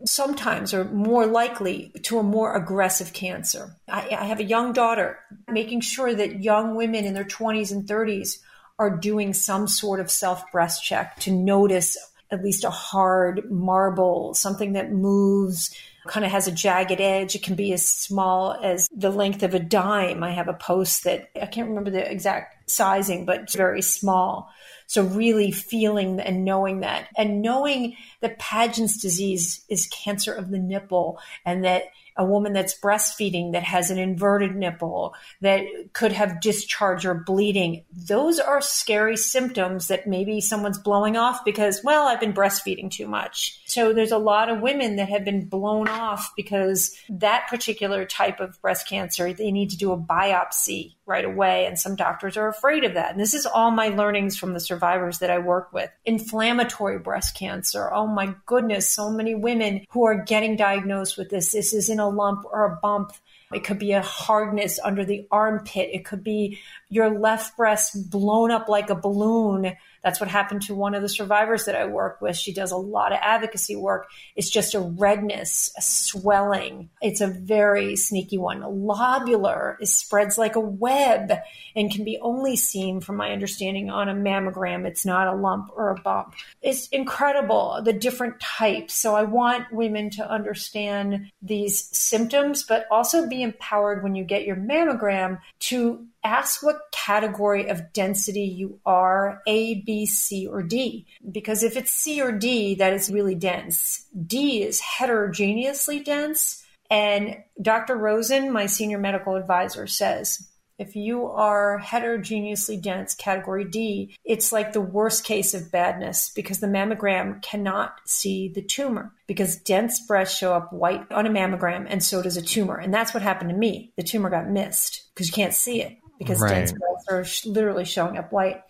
[0.05, 3.77] sometimes or more likely to a more aggressive cancer.
[3.89, 7.85] I, I have a young daughter, making sure that young women in their 20s and
[7.85, 8.39] 30s
[8.79, 11.97] are doing some sort of self breast check to notice
[12.31, 17.35] at least a hard marble, something that moves, kind of has a jagged edge.
[17.35, 20.23] It can be as small as the length of a dime.
[20.23, 24.51] I have a post that I can't remember the exact sizing, but it's very small.
[24.87, 30.59] So really feeling and knowing that and knowing that Paget's disease is cancer of the
[30.59, 31.85] nipple and that
[32.17, 37.85] a woman that's breastfeeding that has an inverted nipple that could have discharge or bleeding.
[37.93, 43.09] Those are scary symptoms that maybe someone's blowing off because, well, I've been breastfeeding too
[43.09, 43.61] much.
[43.67, 48.41] So there's a lot of women that have been blown off because that particular type
[48.41, 51.67] of breast cancer, they need to do a biopsy right away.
[51.67, 53.11] And some doctors are afraid of that.
[53.11, 55.91] And this is all my learnings from the survivors that I work with.
[56.07, 57.93] Inflammatory breast cancer.
[57.93, 58.91] Oh my goodness.
[58.91, 61.53] So many women who are getting diagnosed with this.
[61.53, 63.13] This isn't a lump or a bump.
[63.53, 65.91] It could be a hardness under the armpit.
[65.93, 70.75] It could be your left breast blown up like a balloon that's what happened to
[70.75, 72.37] one of the survivors that I work with.
[72.37, 74.09] She does a lot of advocacy work.
[74.35, 76.91] It's just a redness, a swelling.
[77.01, 78.61] It's a very sneaky one.
[78.61, 81.33] Lobular is spreads like a web
[81.77, 84.87] and can be only seen, from my understanding, on a mammogram.
[84.87, 86.35] It's not a lump or a bump.
[86.61, 88.95] It's incredible the different types.
[88.95, 94.45] So I want women to understand these symptoms, but also be empowered when you get
[94.45, 101.07] your mammogram to ask what category of density you are A, B, C, or D.
[101.31, 104.07] Because if it's C or D, that is really dense.
[104.27, 106.65] D is heterogeneously dense.
[106.91, 107.97] And Dr.
[107.97, 114.73] Rosen, my senior medical advisor, says if you are heterogeneously dense, category D, it's like
[114.73, 120.37] the worst case of badness because the mammogram cannot see the tumor because dense breasts
[120.37, 122.77] show up white on a mammogram and so does a tumor.
[122.77, 123.93] And that's what happened to me.
[123.97, 126.51] The tumor got missed because you can't see it because right.
[126.51, 128.63] dense breasts are sh- literally showing up white.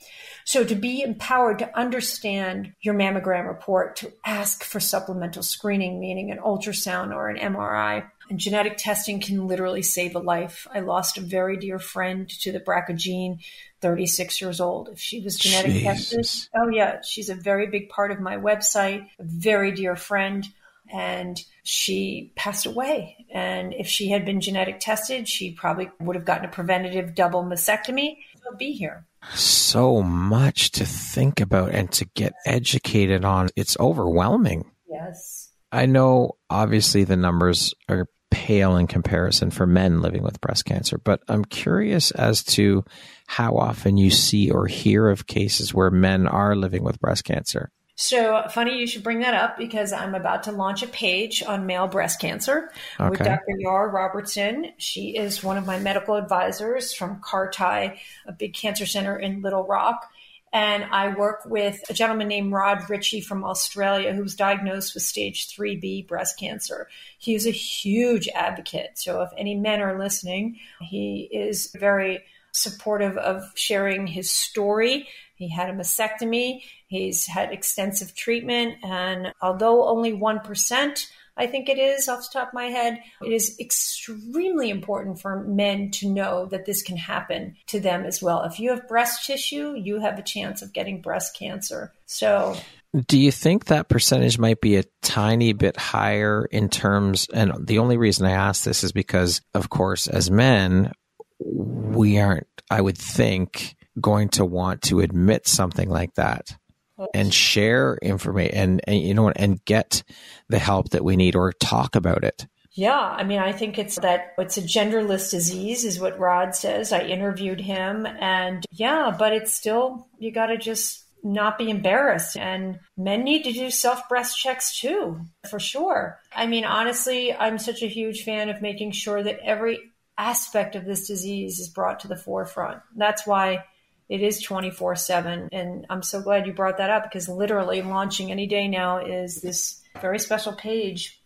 [0.44, 6.30] So to be empowered to understand your mammogram report, to ask for supplemental screening, meaning
[6.30, 10.66] an ultrasound or an MRI, and genetic testing can literally save a life.
[10.72, 13.40] I lost a very dear friend to the BRCA gene,
[13.80, 14.88] 36 years old.
[14.88, 16.12] If she was genetic Jesus.
[16.14, 20.46] tested, oh yeah, she's a very big part of my website, a very dear friend
[20.92, 23.16] and she passed away.
[23.32, 27.42] And if she had been genetic tested, she probably would have gotten a preventative double
[27.42, 28.18] mastectomy.
[28.42, 29.06] She'll be here.
[29.34, 33.48] So much to think about and to get educated on.
[33.56, 34.70] It's overwhelming.
[34.88, 35.50] Yes.
[35.70, 40.98] I know obviously the numbers are pale in comparison for men living with breast cancer,
[40.98, 42.84] but I'm curious as to
[43.26, 47.70] how often you see or hear of cases where men are living with breast cancer.
[48.02, 51.66] So funny you should bring that up because I'm about to launch a page on
[51.66, 53.10] male breast cancer okay.
[53.10, 53.54] with Dr.
[53.58, 54.72] Yara Robertson.
[54.76, 59.64] She is one of my medical advisors from Carti, a big cancer center in Little
[59.64, 60.10] Rock.
[60.52, 65.04] And I work with a gentleman named Rod Ritchie from Australia who was diagnosed with
[65.04, 66.88] stage 3B breast cancer.
[67.18, 68.98] He is a huge advocate.
[68.98, 75.06] So if any men are listening, he is very supportive of sharing his story.
[75.36, 76.62] He had a mastectomy.
[76.92, 78.74] He's had extensive treatment.
[78.82, 81.06] And although only 1%,
[81.38, 85.42] I think it is off the top of my head, it is extremely important for
[85.42, 88.42] men to know that this can happen to them as well.
[88.42, 91.94] If you have breast tissue, you have a chance of getting breast cancer.
[92.04, 92.56] So
[93.06, 97.26] do you think that percentage might be a tiny bit higher in terms?
[97.32, 100.92] And the only reason I ask this is because, of course, as men,
[101.38, 106.54] we aren't, I would think, going to want to admit something like that
[107.14, 110.02] and share information and, and you know and get
[110.48, 112.46] the help that we need or talk about it.
[112.74, 116.90] Yeah, I mean, I think it's that it's a genderless disease, is what Rod says.
[116.90, 122.36] I interviewed him, and yeah, but it's still, you got to just not be embarrassed.
[122.36, 126.18] And men need to do self breast checks too, for sure.
[126.34, 129.78] I mean, honestly, I'm such a huge fan of making sure that every
[130.16, 132.80] aspect of this disease is brought to the forefront.
[132.96, 133.64] That's why
[134.12, 135.48] it is 24 7.
[135.52, 139.40] And I'm so glad you brought that up because literally launching any day now is
[139.40, 141.22] this very special page.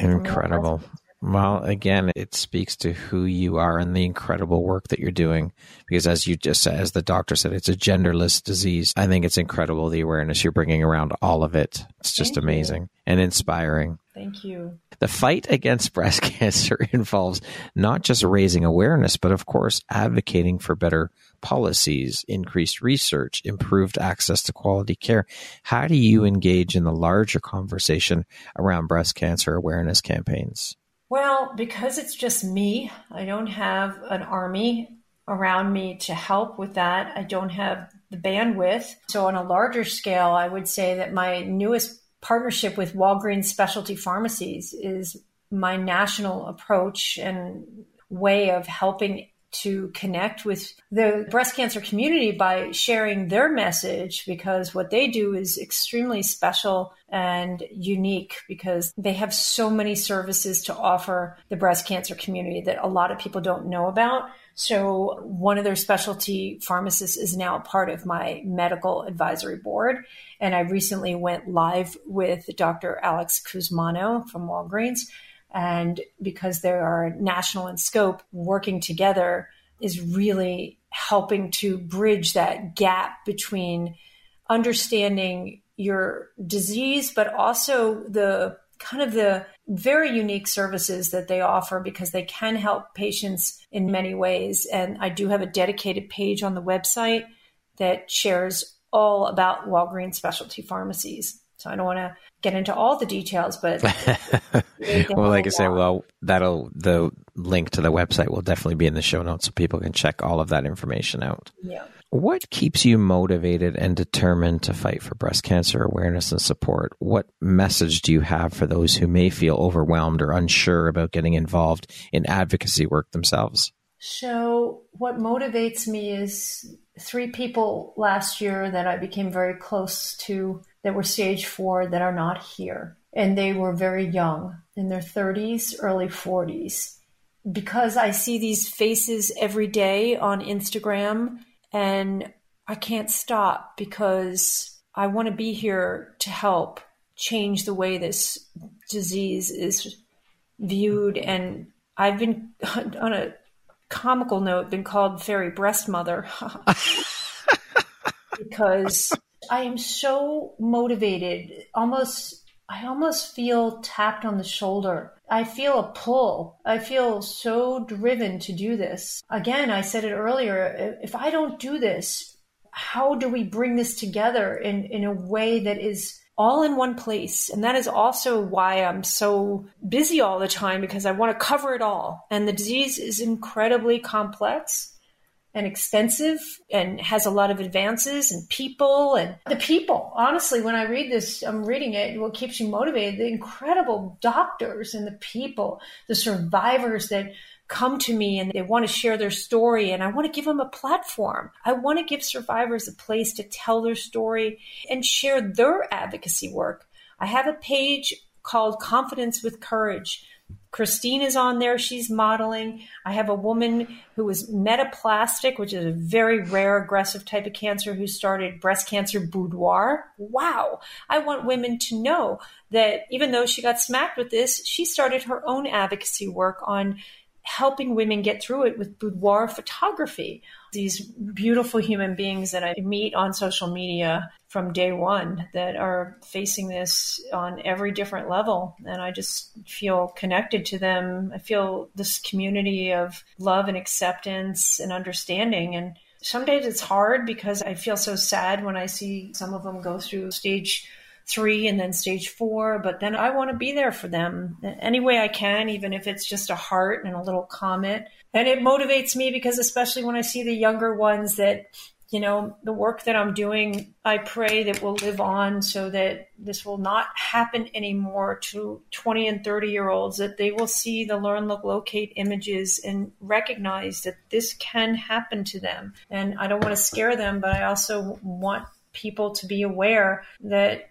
[0.00, 0.82] Incredible.
[1.26, 5.52] Well, again, it speaks to who you are and the incredible work that you're doing.
[5.88, 8.92] Because as you just said, as the doctor said, it's a genderless disease.
[8.94, 11.82] I think it's incredible the awareness you're bringing around all of it.
[12.00, 12.88] It's just Thank amazing you.
[13.06, 13.98] and inspiring.
[14.12, 14.78] Thank you.
[14.98, 17.40] The fight against breast cancer involves
[17.74, 21.10] not just raising awareness, but of course, advocating for better
[21.40, 25.24] policies, increased research, improved access to quality care.
[25.62, 28.26] How do you engage in the larger conversation
[28.58, 30.76] around breast cancer awareness campaigns?
[31.14, 34.98] Well, because it's just me, I don't have an army
[35.28, 37.16] around me to help with that.
[37.16, 38.92] I don't have the bandwidth.
[39.08, 43.94] So, on a larger scale, I would say that my newest partnership with Walgreens Specialty
[43.94, 45.16] Pharmacies is
[45.52, 47.64] my national approach and
[48.10, 54.74] way of helping to connect with the breast cancer community by sharing their message because
[54.74, 60.74] what they do is extremely special and unique because they have so many services to
[60.74, 64.28] offer the breast cancer community that a lot of people don't know about.
[64.56, 70.04] So one of their specialty pharmacists is now part of my medical advisory board.
[70.40, 72.98] And I recently went live with Dr.
[73.02, 75.02] Alex Cusmano from Walgreens
[75.54, 79.48] and because they are national in scope, working together
[79.80, 83.94] is really helping to bridge that gap between
[84.50, 91.80] understanding your disease, but also the kind of the very unique services that they offer
[91.80, 94.66] because they can help patients in many ways.
[94.66, 97.24] And I do have a dedicated page on the website
[97.78, 101.40] that shares all about Walgreens specialty pharmacies.
[101.56, 103.82] So I don't want to get into all the details, but
[105.10, 108.94] well, like I say, well, that'll the link to the website will definitely be in
[108.94, 111.50] the show notes so people can check all of that information out.
[111.62, 111.84] Yeah.
[112.10, 116.92] What keeps you motivated and determined to fight for breast cancer awareness and support?
[117.00, 121.34] What message do you have for those who may feel overwhelmed or unsure about getting
[121.34, 123.72] involved in advocacy work themselves?
[123.98, 130.60] So, what motivates me is three people last year that I became very close to
[130.84, 132.96] that were stage four that are not here.
[133.12, 136.98] And they were very young, in their 30s, early 40s.
[137.50, 141.40] Because I see these faces every day on Instagram
[141.72, 142.32] and
[142.66, 146.80] I can't stop because I want to be here to help
[147.16, 148.38] change the way this
[148.88, 149.96] disease is
[150.58, 151.18] viewed.
[151.18, 153.34] And I've been on a
[153.90, 156.26] comical note been called fairy breast mother
[158.38, 159.12] because
[159.50, 165.12] I am so motivated, almost I almost feel tapped on the shoulder.
[165.30, 166.60] I feel a pull.
[166.64, 169.22] I feel so driven to do this.
[169.30, 170.98] Again, I said it earlier.
[171.02, 172.36] If I don't do this,
[172.70, 176.94] how do we bring this together in, in a way that is all in one
[176.94, 177.50] place?
[177.50, 181.44] And that is also why I'm so busy all the time because I want to
[181.44, 182.26] cover it all.
[182.30, 184.93] And the disease is incredibly complex
[185.54, 186.40] and extensive
[186.70, 190.12] and has a lot of advances and people and the people.
[190.16, 194.94] Honestly, when I read this, I'm reading it, what keeps you motivated, the incredible doctors
[194.94, 197.32] and the people, the survivors that
[197.68, 200.44] come to me and they want to share their story and I want to give
[200.44, 201.50] them a platform.
[201.64, 204.58] I want to give survivors a place to tell their story
[204.90, 206.86] and share their advocacy work.
[207.20, 210.26] I have a page called Confidence with Courage
[210.74, 211.78] Christine is on there.
[211.78, 212.82] She's modeling.
[213.06, 217.52] I have a woman who was metaplastic, which is a very rare aggressive type of
[217.52, 220.06] cancer, who started Breast Cancer Boudoir.
[220.18, 220.80] Wow.
[221.08, 222.40] I want women to know
[222.72, 226.98] that even though she got smacked with this, she started her own advocacy work on
[227.44, 230.42] helping women get through it with boudoir photography.
[230.72, 236.16] These beautiful human beings that I meet on social media from day one that are
[236.24, 238.76] facing this on every different level.
[238.86, 241.32] And I just feel connected to them.
[241.34, 245.76] I feel this community of love and acceptance and understanding.
[245.76, 249.62] And some days it's hard because I feel so sad when I see some of
[249.62, 250.88] them go through stage
[251.26, 255.00] three and then stage four, but then I want to be there for them any
[255.00, 258.06] way I can, even if it's just a heart and a little comment.
[258.32, 261.66] And it motivates me because, especially when I see the younger ones that,
[262.10, 266.28] you know, the work that I'm doing, I pray that will live on so that
[266.38, 271.04] this will not happen anymore to 20 and 30 year olds, that they will see
[271.06, 275.94] the learn, look, locate images and recognize that this can happen to them.
[276.10, 280.24] And I don't want to scare them, but I also want people to be aware
[280.40, 280.90] that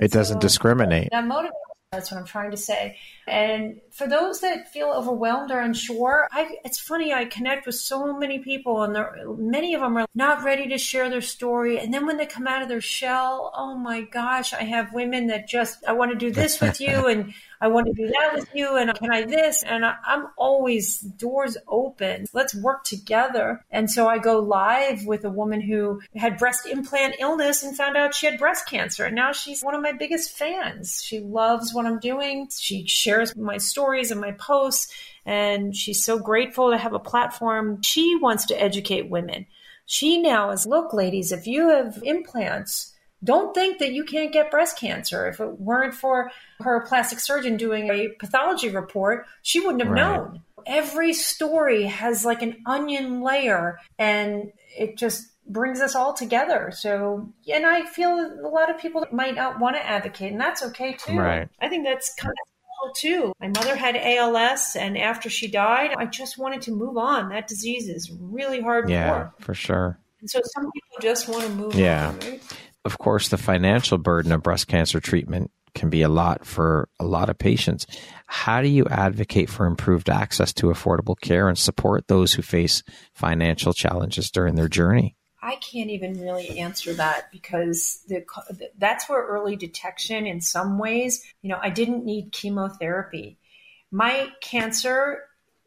[0.00, 1.08] it doesn't um, so discriminate.
[1.10, 1.50] That motivates.
[1.92, 2.96] That's what I'm trying to say.
[3.26, 7.12] And for those that feel overwhelmed or unsure, I, it's funny.
[7.12, 8.96] I connect with so many people, and
[9.38, 11.78] many of them are not ready to share their story.
[11.78, 15.26] And then when they come out of their shell, oh my gosh, I have women
[15.26, 18.32] that just I want to do this with you, and I want to do that
[18.34, 19.62] with you, and can I this?
[19.62, 22.26] And I, I'm always doors open.
[22.32, 23.64] Let's work together.
[23.70, 27.96] And so I go live with a woman who had breast implant illness and found
[27.96, 29.04] out she had breast cancer.
[29.04, 31.04] And now she's one of my biggest fans.
[31.04, 32.48] She loves what I'm doing.
[32.50, 34.92] She shares my stories and my posts,
[35.24, 37.80] and she's so grateful to have a platform.
[37.82, 39.46] She wants to educate women.
[39.86, 42.91] She now is look, ladies, if you have implants,
[43.24, 45.28] don't think that you can't get breast cancer.
[45.28, 50.00] If it weren't for her plastic surgeon doing a pathology report, she wouldn't have right.
[50.00, 50.42] known.
[50.66, 56.72] Every story has like an onion layer and it just brings us all together.
[56.74, 60.62] So, and I feel a lot of people might not want to advocate, and that's
[60.62, 61.18] okay too.
[61.18, 61.48] Right.
[61.60, 63.32] I think that's kind of too.
[63.40, 67.28] My mother had ALS, and after she died, I just wanted to move on.
[67.28, 68.90] That disease is really hard.
[68.90, 69.98] Yeah, for sure.
[70.20, 72.08] And so some people just want to move yeah.
[72.08, 72.18] on.
[72.20, 72.42] Right?
[72.84, 77.04] Of course, the financial burden of breast cancer treatment can be a lot for a
[77.04, 77.86] lot of patients.
[78.26, 82.82] How do you advocate for improved access to affordable care and support those who face
[83.14, 85.16] financial challenges during their journey?
[85.40, 88.24] I can't even really answer that because the,
[88.78, 93.38] that's where early detection, in some ways, you know, I didn't need chemotherapy.
[93.90, 95.22] My cancer,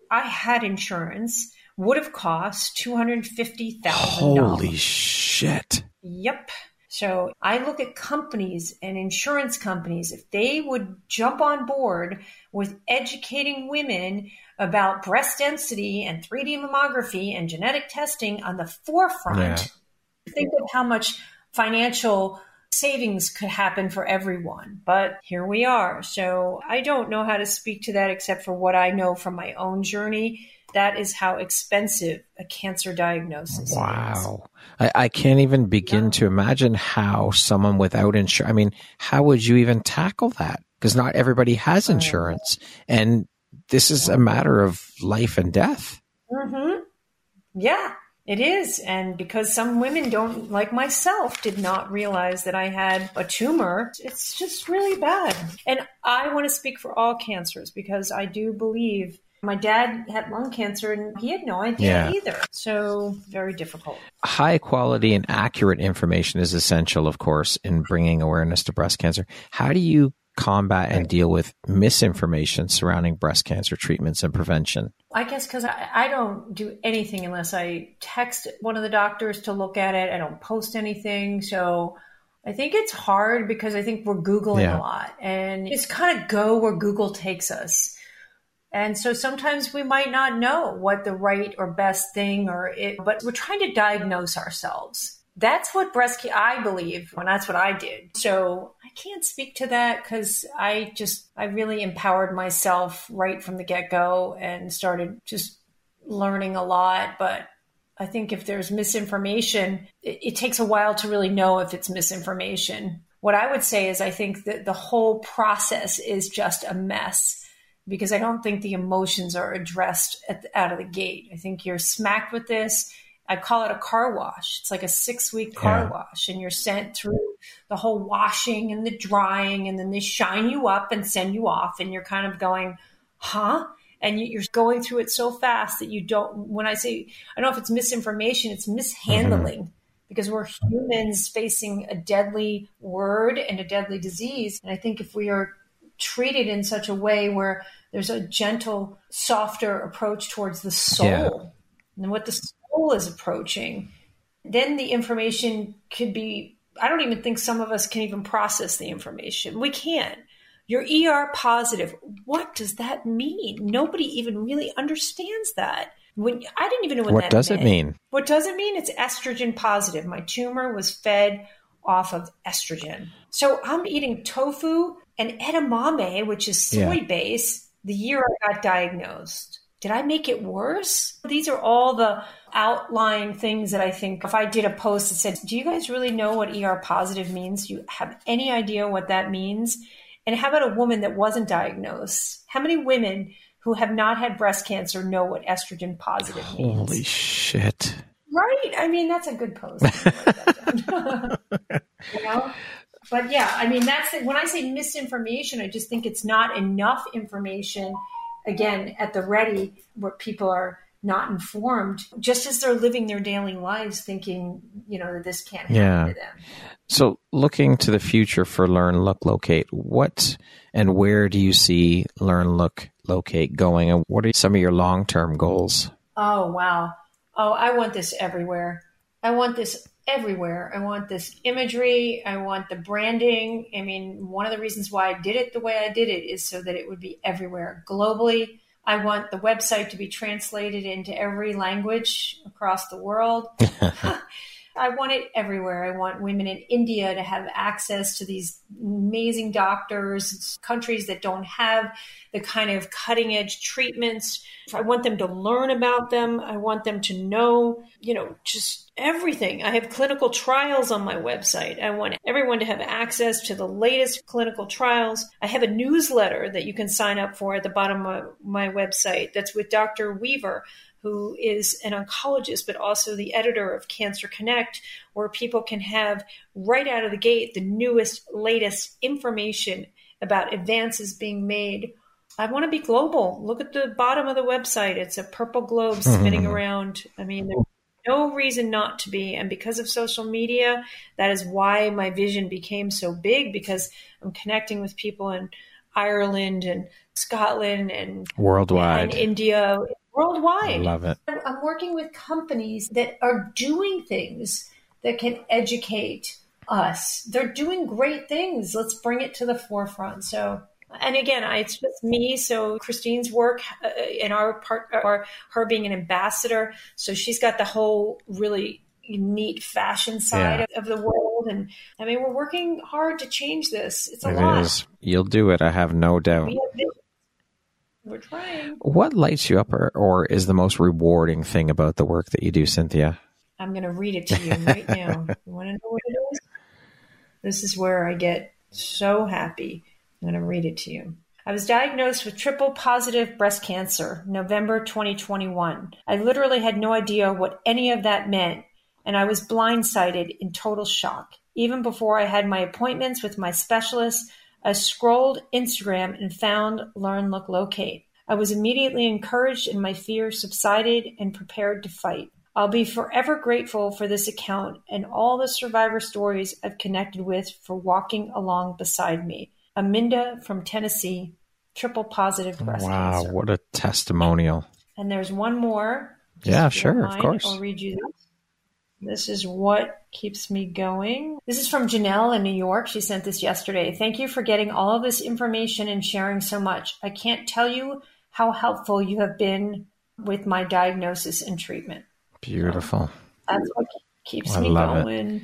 [0.09, 3.86] I had insurance would have cost $250,000.
[3.88, 5.84] Holy shit.
[6.01, 6.51] Yep.
[6.96, 12.24] So I look at companies and insurance companies, if they would jump on board
[12.54, 19.39] with educating women about breast density and 3D mammography and genetic testing on the forefront,
[19.39, 20.34] yeah.
[20.34, 21.22] think of how much
[21.52, 22.39] financial
[22.72, 24.80] savings could happen for everyone.
[24.86, 26.02] But here we are.
[26.02, 29.36] So I don't know how to speak to that except for what I know from
[29.36, 33.76] my own journey that is how expensive a cancer diagnosis is.
[33.76, 34.43] wow.
[34.78, 36.09] I, I, can't even begin yeah.
[36.11, 40.61] to imagine how someone without insurance, I mean, how would you even tackle that?
[40.78, 42.59] Because not everybody has insurance.
[42.89, 43.26] And
[43.69, 46.01] this is a matter of life and death.
[46.30, 46.82] Mm-hmm.
[47.55, 47.93] Yeah,
[48.26, 48.80] it is.
[48.80, 53.93] And because some women don't, like myself, did not realize that I had a tumor,
[53.99, 55.38] it's just really bad.
[55.65, 60.30] And I want to speak for all cancers because I do believe my dad had
[60.30, 62.12] lung cancer and he had no idea yeah.
[62.12, 62.38] either.
[62.52, 63.98] So, very difficult.
[64.24, 69.26] High quality and accurate information is essential, of course, in bringing awareness to breast cancer.
[69.52, 74.91] How do you combat and deal with misinformation surrounding breast cancer treatments and prevention?
[75.14, 79.43] I guess because I, I, don't do anything unless I text one of the doctors
[79.43, 80.12] to look at it.
[80.12, 81.41] I don't post anything.
[81.41, 81.98] So
[82.46, 84.78] I think it's hard because I think we're Googling yeah.
[84.78, 87.95] a lot and just kind of go where Google takes us.
[88.76, 92.97] And so sometimes we might not know what the right or best thing or it,
[92.97, 95.17] but we're trying to diagnose ourselves.
[95.38, 98.17] That's what breast I believe, and that's what I did.
[98.17, 103.55] So I can't speak to that because I just, I really empowered myself right from
[103.55, 105.57] the get go and started just
[106.05, 107.15] learning a lot.
[107.17, 107.47] But
[107.97, 111.89] I think if there's misinformation, it, it takes a while to really know if it's
[111.89, 113.03] misinformation.
[113.21, 117.41] What I would say is I think that the whole process is just a mess
[117.88, 121.30] because I don't think the emotions are addressed the, out of the gate.
[121.34, 122.94] I think you're smacked with this.
[123.28, 124.60] I call it a car wash.
[124.62, 125.90] It's like a six week car yeah.
[125.90, 127.20] wash, and you're sent through
[127.70, 131.48] the whole washing and the drying, and then they shine you up and send you
[131.48, 132.78] off, and you're kind of going,
[133.18, 133.66] huh?
[134.02, 136.50] And you're going through it so fast that you don't.
[136.50, 139.60] When I say, I don't know if it's misinformation, it's mishandling.
[139.60, 139.72] Mm-hmm.
[140.08, 144.62] Because we're humans facing a deadly word and a deadly disease.
[144.64, 145.54] And I think if we are
[145.98, 152.04] treated in such a way where there's a gentle, softer approach towards the soul yeah.
[152.04, 153.89] and what the soul is approaching,
[154.43, 156.58] then the information could be.
[156.82, 159.62] I don't even think some of us can even process the information.
[159.62, 160.20] We can't.
[160.68, 161.96] You're ER positive.
[162.26, 163.60] What does that mean?
[163.62, 165.93] Nobody even really understands that.
[166.16, 167.24] When I didn't even know what, that.
[167.26, 167.62] what does meant.
[167.62, 167.96] it mean.
[168.10, 168.76] What does it mean?
[168.76, 170.06] It's estrogen positive.
[170.06, 171.48] My tumor was fed
[171.86, 173.10] off of estrogen.
[173.30, 177.03] So I'm eating tofu and edamame, which is soy yeah.
[177.03, 179.59] base, the year I got diagnosed.
[179.82, 181.20] Did I make it worse?
[181.28, 185.16] These are all the outlying things that I think if I did a post that
[185.16, 187.68] said, Do you guys really know what ER positive means?
[187.68, 189.78] Do you have any idea what that means?
[190.26, 192.43] And how about a woman that wasn't diagnosed?
[192.47, 196.78] How many women who have not had breast cancer know what estrogen positive means?
[196.78, 197.95] Holy shit.
[198.34, 198.74] Right?
[198.78, 199.84] I mean, that's a good post.
[202.13, 202.51] you know?
[203.10, 204.26] But yeah, I mean, that's it.
[204.26, 207.95] When I say misinformation, I just think it's not enough information,
[208.45, 213.53] again, at the ready where people are not informed, just as they're living their daily
[213.53, 216.08] lives thinking, you know, that this can't happen yeah.
[216.08, 216.38] to them.
[216.89, 220.36] So, looking to the future for Learn, Look, Locate, what
[220.74, 223.91] and where do you see Learn, Look, Locate going?
[223.91, 225.91] And what are some of your long term goals?
[226.18, 226.93] Oh, wow.
[227.36, 228.84] Oh, I want this everywhere.
[229.26, 230.71] I want this everywhere.
[230.76, 232.23] I want this imagery.
[232.23, 233.71] I want the branding.
[233.76, 236.26] I mean, one of the reasons why I did it the way I did it
[236.26, 238.59] is so that it would be everywhere globally.
[238.86, 243.47] I want the website to be translated into every language across the world.
[244.78, 245.86] I want it everywhere.
[245.86, 251.45] I want women in India to have access to these amazing doctors, countries that don't
[251.45, 251.91] have
[252.34, 254.43] the kind of cutting edge treatments.
[254.73, 256.39] I want them to learn about them.
[256.39, 259.63] I want them to know, you know, just everything.
[259.63, 261.82] I have clinical trials on my website.
[261.82, 265.26] I want everyone to have access to the latest clinical trials.
[265.41, 268.69] I have a newsletter that you can sign up for at the bottom of my
[268.69, 270.13] website that's with Dr.
[270.13, 270.63] Weaver
[271.06, 274.82] who is an oncologist, but also the editor of Cancer Connect,
[275.14, 276.26] where people can have
[276.56, 279.86] right out of the gate the newest, latest information
[280.20, 281.93] about advances being made.
[282.39, 283.39] I want to be global.
[283.45, 284.95] Look at the bottom of the website.
[284.95, 286.51] It's a purple globe spinning mm-hmm.
[286.51, 287.03] around.
[287.20, 287.66] I mean, there's
[288.08, 289.36] no reason not to be.
[289.36, 290.84] And because of social media,
[291.20, 293.91] that is why my vision became so big because
[294.24, 295.51] I'm connecting with people in
[295.95, 299.78] Ireland and Scotland and worldwide and India
[300.16, 300.82] worldwide.
[300.82, 301.18] Love it.
[301.28, 304.70] I'm working with companies that are doing things
[305.03, 306.38] that can educate
[306.68, 307.24] us.
[307.24, 308.74] They're doing great things.
[308.74, 310.24] Let's bring it to the forefront.
[310.24, 310.61] So,
[310.99, 312.38] and again, it's just me.
[312.38, 313.89] So Christine's work uh,
[314.20, 316.74] in our part, or her being an ambassador.
[316.95, 320.80] So she's got the whole really neat fashion side yeah.
[320.80, 321.47] of the world.
[321.47, 324.07] And I mean, we're working hard to change this.
[324.07, 324.61] It's a it lot.
[324.61, 324.88] Is.
[325.01, 325.61] You'll do it.
[325.61, 326.51] I have no doubt.
[328.06, 328.78] We're trying.
[328.82, 332.43] What lights you up or, or is the most rewarding thing about the work that
[332.43, 333.20] you do, Cynthia?
[333.58, 335.26] I'm going to read it to you right now.
[335.45, 336.39] You want to know what it is?
[337.41, 339.84] This is where I get so happy.
[340.22, 341.16] I'm going to read it to you.
[341.47, 345.93] I was diagnosed with triple positive breast cancer, November 2021.
[346.08, 348.66] I literally had no idea what any of that meant,
[349.06, 351.34] and I was blindsided in total shock.
[351.56, 354.32] Even before I had my appointments with my specialist,
[354.66, 358.05] I scrolled Instagram and found Learn, Look, Locate.
[358.28, 362.30] I was immediately encouraged and my fear subsided and prepared to fight.
[362.55, 367.47] I'll be forever grateful for this account and all the survivor stories I've connected with
[367.61, 369.51] for walking along beside me.
[369.78, 371.36] Aminda from Tennessee,
[371.76, 373.28] triple positive breast wow, cancer.
[373.28, 374.66] Wow, what a testimonial.
[374.97, 376.18] And there's one more.
[376.43, 377.45] Yeah, sure, of course.
[377.45, 378.24] I'll read you this.
[379.02, 381.38] This is what keeps me going.
[381.46, 382.88] This is from Janelle in New York.
[382.88, 383.93] She sent this yesterday.
[383.93, 386.96] Thank you for getting all of this information and sharing so much.
[387.04, 389.88] I can't tell you how helpful you have been
[390.18, 392.06] with my diagnosis and treatment.
[392.41, 393.10] Beautiful.
[393.48, 393.86] That's what
[394.26, 395.36] keeps me going.
[395.36, 395.41] It.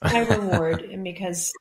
[0.00, 0.82] That's my reward.
[0.82, 1.52] and because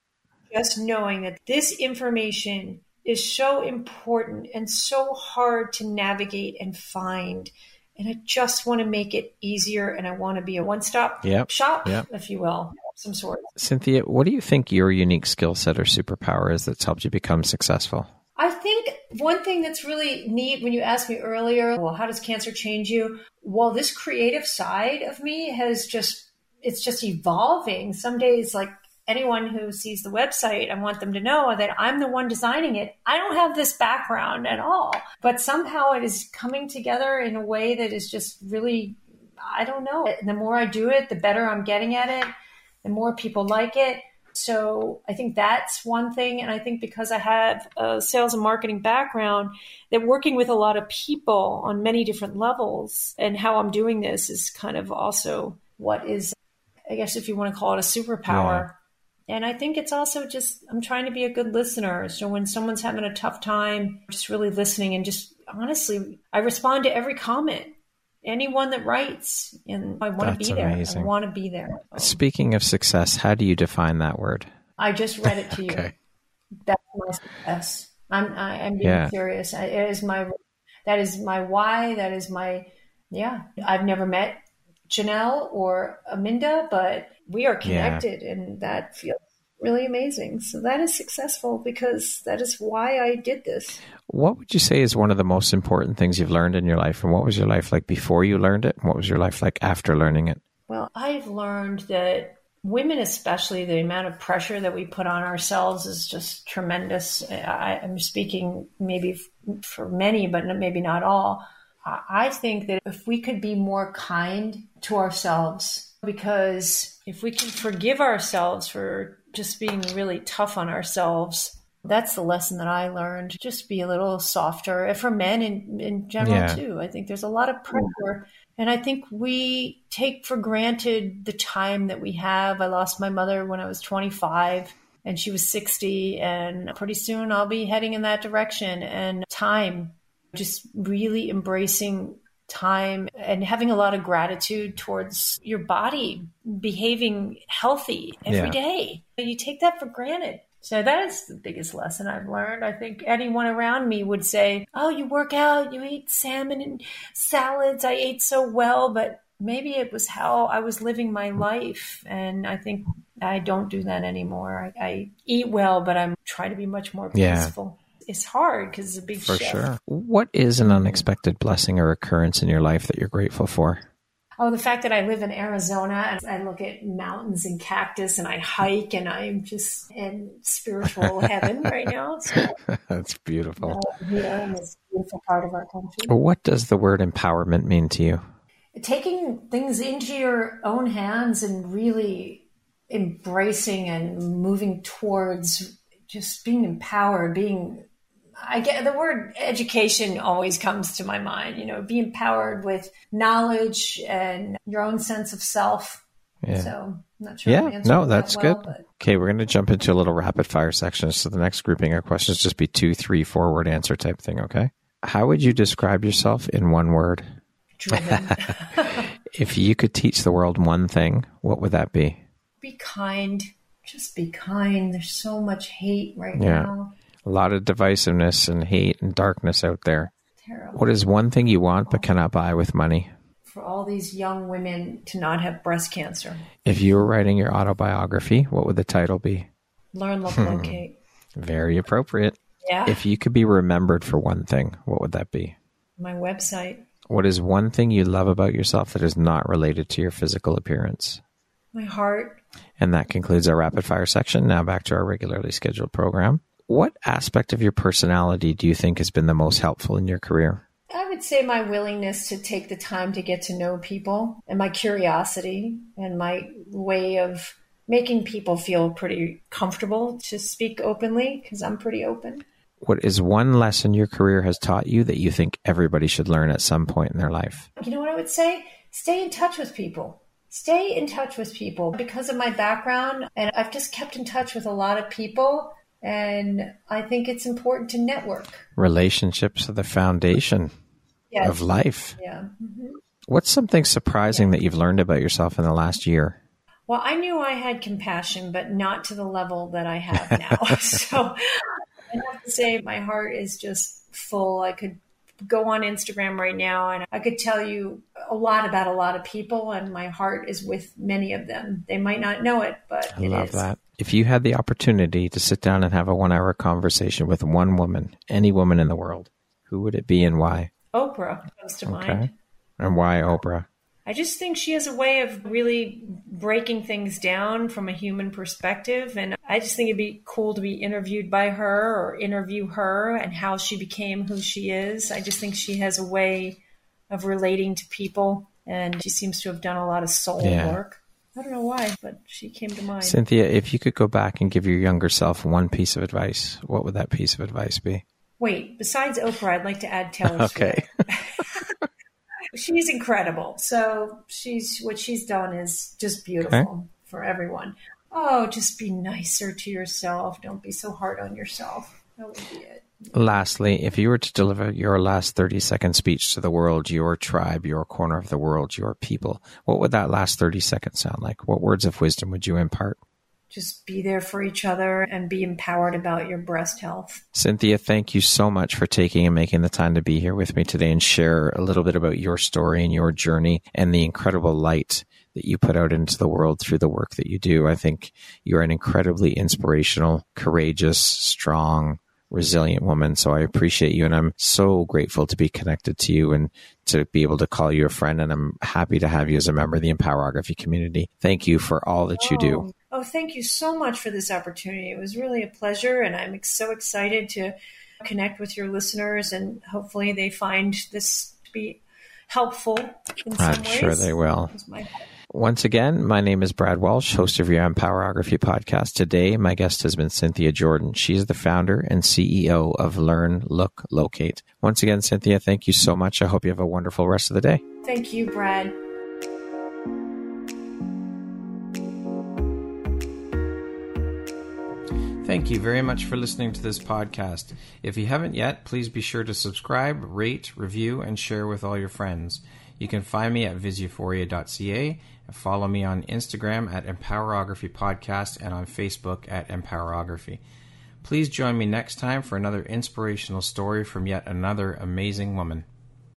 [0.54, 7.50] just knowing that this information is so important and so hard to navigate and find
[7.98, 10.82] and I just want to make it easier and I want to be a one
[10.82, 11.50] stop yep.
[11.50, 12.08] shop, yep.
[12.12, 13.40] if you will, some sort.
[13.58, 17.10] Cynthia, what do you think your unique skill set or superpower is that's helped you
[17.10, 18.08] become successful?
[18.38, 22.20] I think one thing that's really neat when you asked me earlier, well, how does
[22.20, 23.20] cancer change you?
[23.42, 26.32] Well, this creative side of me has just,
[26.62, 27.94] it's just evolving.
[27.94, 28.70] Some days, like
[29.08, 32.76] anyone who sees the website, I want them to know that I'm the one designing
[32.76, 32.96] it.
[33.06, 37.46] I don't have this background at all, but somehow it is coming together in a
[37.46, 38.96] way that is just really,
[39.42, 40.08] I don't know.
[40.24, 42.34] The more I do it, the better I'm getting at it,
[42.84, 44.02] the more people like it.
[44.34, 46.42] So I think that's one thing.
[46.42, 49.52] And I think because I have a sales and marketing background,
[49.90, 54.02] that working with a lot of people on many different levels and how I'm doing
[54.02, 56.34] this is kind of also what is,
[56.90, 58.68] I guess, if you want to call it a superpower.
[58.68, 58.72] Yeah
[59.30, 62.08] and I think it's also just, I'm trying to be a good listener.
[62.08, 66.86] So when someone's having a tough time, just really listening and just honestly, I respond
[66.86, 67.66] to every comment,
[68.26, 70.70] anyone that writes, and I want to be there.
[70.70, 71.02] Amazing.
[71.02, 71.82] I want to be there.
[71.98, 74.46] Speaking of success, how do you define that word?
[74.78, 75.72] I just read it to you.
[75.72, 75.96] okay.
[76.66, 77.92] That's my success.
[78.10, 79.10] I'm, I, am being yeah.
[79.10, 79.54] serious.
[79.54, 80.30] It is my,
[80.86, 81.96] that is my why.
[81.96, 82.66] That is my,
[83.12, 83.42] yeah.
[83.66, 84.38] I've never met
[84.90, 88.32] Janelle or Aminda, but we are connected yeah.
[88.32, 89.20] and that feels
[89.60, 90.40] really amazing.
[90.40, 93.80] So that is successful because that is why I did this.
[94.08, 96.78] What would you say is one of the most important things you've learned in your
[96.78, 97.04] life?
[97.04, 98.78] And what was your life like before you learned it?
[98.78, 100.42] And what was your life like after learning it?
[100.68, 105.86] Well, I've learned that women, especially, the amount of pressure that we put on ourselves
[105.86, 107.24] is just tremendous.
[107.32, 109.20] I, am speaking maybe
[109.64, 111.48] for many, but maybe not all.
[112.10, 117.50] I think that if we could be more kind to ourselves, because if we can
[117.50, 123.38] forgive ourselves for just being really tough on ourselves, that's the lesson that I learned.
[123.40, 124.86] Just be a little softer.
[124.86, 126.56] And for men in, in general, yeah.
[126.56, 126.80] too.
[126.82, 128.28] I think there's a lot of pressure.
[128.58, 132.60] And I think we take for granted the time that we have.
[132.60, 134.74] I lost my mother when I was 25
[135.06, 139.94] and she was 60 and pretty soon I'll be heading in that direction and time
[140.36, 142.16] just really embracing
[142.48, 146.26] time and having a lot of gratitude towards your body
[146.60, 148.52] behaving healthy every yeah.
[148.52, 149.04] day.
[149.18, 150.42] You take that for granted.
[150.62, 152.66] So that is the biggest lesson I've learned.
[152.66, 156.84] I think anyone around me would say, Oh, you work out, you eat salmon and
[157.14, 157.86] salads.
[157.86, 162.04] I ate so well, but maybe it was how I was living my life.
[162.06, 162.86] And I think
[163.22, 164.74] I don't do that anymore.
[164.78, 167.78] I, I eat well, but I'm trying to be much more peaceful.
[167.80, 169.52] Yeah it's hard because it's a big for shift.
[169.52, 169.80] sure.
[169.86, 173.80] What is an unexpected blessing or occurrence in your life that you're grateful for?
[174.40, 178.20] Oh, the fact that I live in Arizona and I look at mountains and cactus
[178.20, 182.20] and I hike and I'm just in spiritual heaven right now.
[182.20, 182.48] So,
[182.88, 183.72] That's beautiful.
[183.72, 186.06] Uh, yeah, in this beautiful part of our country.
[186.08, 188.22] What does the word empowerment mean to you?
[188.84, 192.48] Taking things into your own hands and really
[192.92, 197.84] embracing and moving towards just being empowered, being
[198.46, 201.58] I get the word education always comes to my mind.
[201.58, 206.06] You know, be empowered with knowledge and your own sense of self.
[206.46, 206.62] Yeah.
[206.62, 207.54] So I'm not sure.
[207.54, 208.64] Yeah, no, that's that well, good.
[208.64, 208.86] But...
[209.02, 211.12] Okay, we're going to jump into a little rapid fire section.
[211.12, 214.40] So the next grouping of questions just be two, three, four word answer type thing.
[214.42, 214.72] Okay.
[215.04, 217.24] How would you describe yourself in one word?
[217.78, 218.28] Driven.
[219.34, 222.22] if you could teach the world one thing, what would that be?
[222.62, 223.44] Be kind.
[223.86, 224.94] Just be kind.
[224.94, 226.64] There's so much hate right yeah.
[226.64, 226.94] now.
[227.28, 230.14] A lot of divisiveness and hate and darkness out there.
[230.46, 230.80] Terrible.
[230.80, 233.12] What is one thing you want but cannot buy with money?
[233.44, 236.38] For all these young women to not have breast cancer.
[236.64, 239.50] If you were writing your autobiography, what would the title be?
[239.94, 240.46] Learn, Look, hmm.
[240.46, 241.00] Locate.
[241.36, 242.40] Very appropriate.
[242.70, 242.90] Yeah.
[242.90, 245.58] If you could be remembered for one thing, what would that be?
[246.00, 246.86] My website.
[247.10, 250.56] What is one thing you love about yourself that is not related to your physical
[250.56, 251.20] appearance?
[251.74, 252.42] My heart.
[252.80, 254.48] And that concludes our rapid fire section.
[254.48, 256.40] Now back to our regularly scheduled program.
[256.68, 260.20] What aspect of your personality do you think has been the most helpful in your
[260.20, 260.68] career?
[260.94, 264.60] I would say my willingness to take the time to get to know people and
[264.60, 267.56] my curiosity and my way of
[267.88, 272.44] making people feel pretty comfortable to speak openly because I'm pretty open.
[272.80, 276.50] What is one lesson your career has taught you that you think everybody should learn
[276.50, 277.72] at some point in their life?
[277.82, 278.66] You know what I would say?
[278.92, 280.22] Stay in touch with people.
[280.50, 283.30] Stay in touch with people because of my background.
[283.38, 285.72] And I've just kept in touch with a lot of people.
[286.02, 288.48] And I think it's important to network.
[288.76, 290.72] Relationships are the foundation
[291.32, 291.50] yes.
[291.50, 292.16] of life.
[292.22, 292.46] Yeah.
[292.64, 292.88] Mm-hmm.
[293.28, 294.58] What's something surprising yeah.
[294.58, 296.42] that you've learned about yourself in the last year?
[296.88, 300.76] Well, I knew I had compassion, but not to the level that I have now.
[300.80, 304.62] so I have to say, my heart is just full.
[304.62, 305.00] I could
[305.46, 309.16] go on Instagram right now and I could tell you a lot about a lot
[309.16, 311.86] of people, and my heart is with many of them.
[311.88, 313.56] They might not know it, but I love is.
[313.56, 313.80] that.
[313.98, 317.44] If you had the opportunity to sit down and have a one hour conversation with
[317.44, 319.30] one woman, any woman in the world,
[319.64, 320.72] who would it be and why?
[320.94, 322.08] Oprah comes to okay.
[322.14, 322.30] mind.
[322.78, 323.66] And why Oprah?
[324.06, 328.32] I just think she has a way of really breaking things down from a human
[328.32, 329.18] perspective.
[329.18, 333.18] And I just think it'd be cool to be interviewed by her or interview her
[333.18, 335.12] and how she became who she is.
[335.12, 336.64] I just think she has a way
[337.10, 340.72] of relating to people and she seems to have done a lot of soul yeah.
[340.72, 341.02] work.
[341.38, 343.04] I don't know why, but she came to mind.
[343.04, 346.58] Cynthia, if you could go back and give your younger self one piece of advice,
[346.64, 348.06] what would that piece of advice be?
[348.40, 350.88] Wait, besides Oprah, I'd like to add Taylor okay.
[352.56, 353.56] she's incredible.
[353.58, 356.88] So she's what she's done is just beautiful okay.
[357.06, 357.76] for everyone.
[358.12, 360.42] Oh, just be nicer to yourself.
[360.42, 362.04] Don't be so hard on yourself.
[362.18, 362.84] That would be it.
[363.14, 367.16] Lastly, if you were to deliver your last 30 second speech to the world, your
[367.16, 371.22] tribe, your corner of the world, your people, what would that last 30 seconds sound
[371.22, 371.48] like?
[371.48, 372.98] What words of wisdom would you impart?
[373.50, 377.24] just be there for each other and be empowered about your breast health.
[377.34, 380.56] Cynthia, thank you so much for taking and making the time to be here with
[380.56, 384.04] me today and share a little bit about your story and your journey and the
[384.04, 387.68] incredible light that you put out into the world through the work that you do.
[387.68, 388.12] I think
[388.44, 393.16] you're an incredibly inspirational, courageous, strong, resilient woman.
[393.16, 396.50] So I appreciate you and I'm so grateful to be connected to you and
[396.88, 398.20] to be able to call you a friend.
[398.22, 401.10] And I'm happy to have you as a member of the Empowerography community.
[401.22, 402.56] Thank you for all that you do.
[402.68, 404.92] Oh, Oh, thank you so much for this opportunity.
[404.92, 407.54] It was really a pleasure, and I'm so excited to
[408.06, 411.82] connect with your listeners, and hopefully they find this to be
[412.28, 412.80] helpful
[413.26, 413.68] in some I'm ways.
[413.74, 414.50] sure they will.
[415.38, 418.94] Once again, my name is Brad Walsh, host of your Empowerography podcast.
[418.94, 420.94] Today, my guest has been Cynthia Jordan.
[420.94, 424.42] She is the founder and CEO of Learn, Look, Locate.
[424.64, 426.24] Once again, Cynthia, thank you so much.
[426.24, 427.62] I hope you have a wonderful rest of the day.
[427.86, 428.74] Thank you, Brad.
[435.28, 437.54] Thank you very much for listening to this podcast.
[437.84, 441.78] If you haven't yet, please be sure to subscribe, rate, review, and share with all
[441.78, 442.42] your friends.
[442.80, 445.00] You can find me at visuphoria.ca and
[445.32, 450.40] follow me on Instagram at Empowerography Podcast and on Facebook at Empowerography.
[451.04, 455.64] Please join me next time for another inspirational story from yet another amazing woman.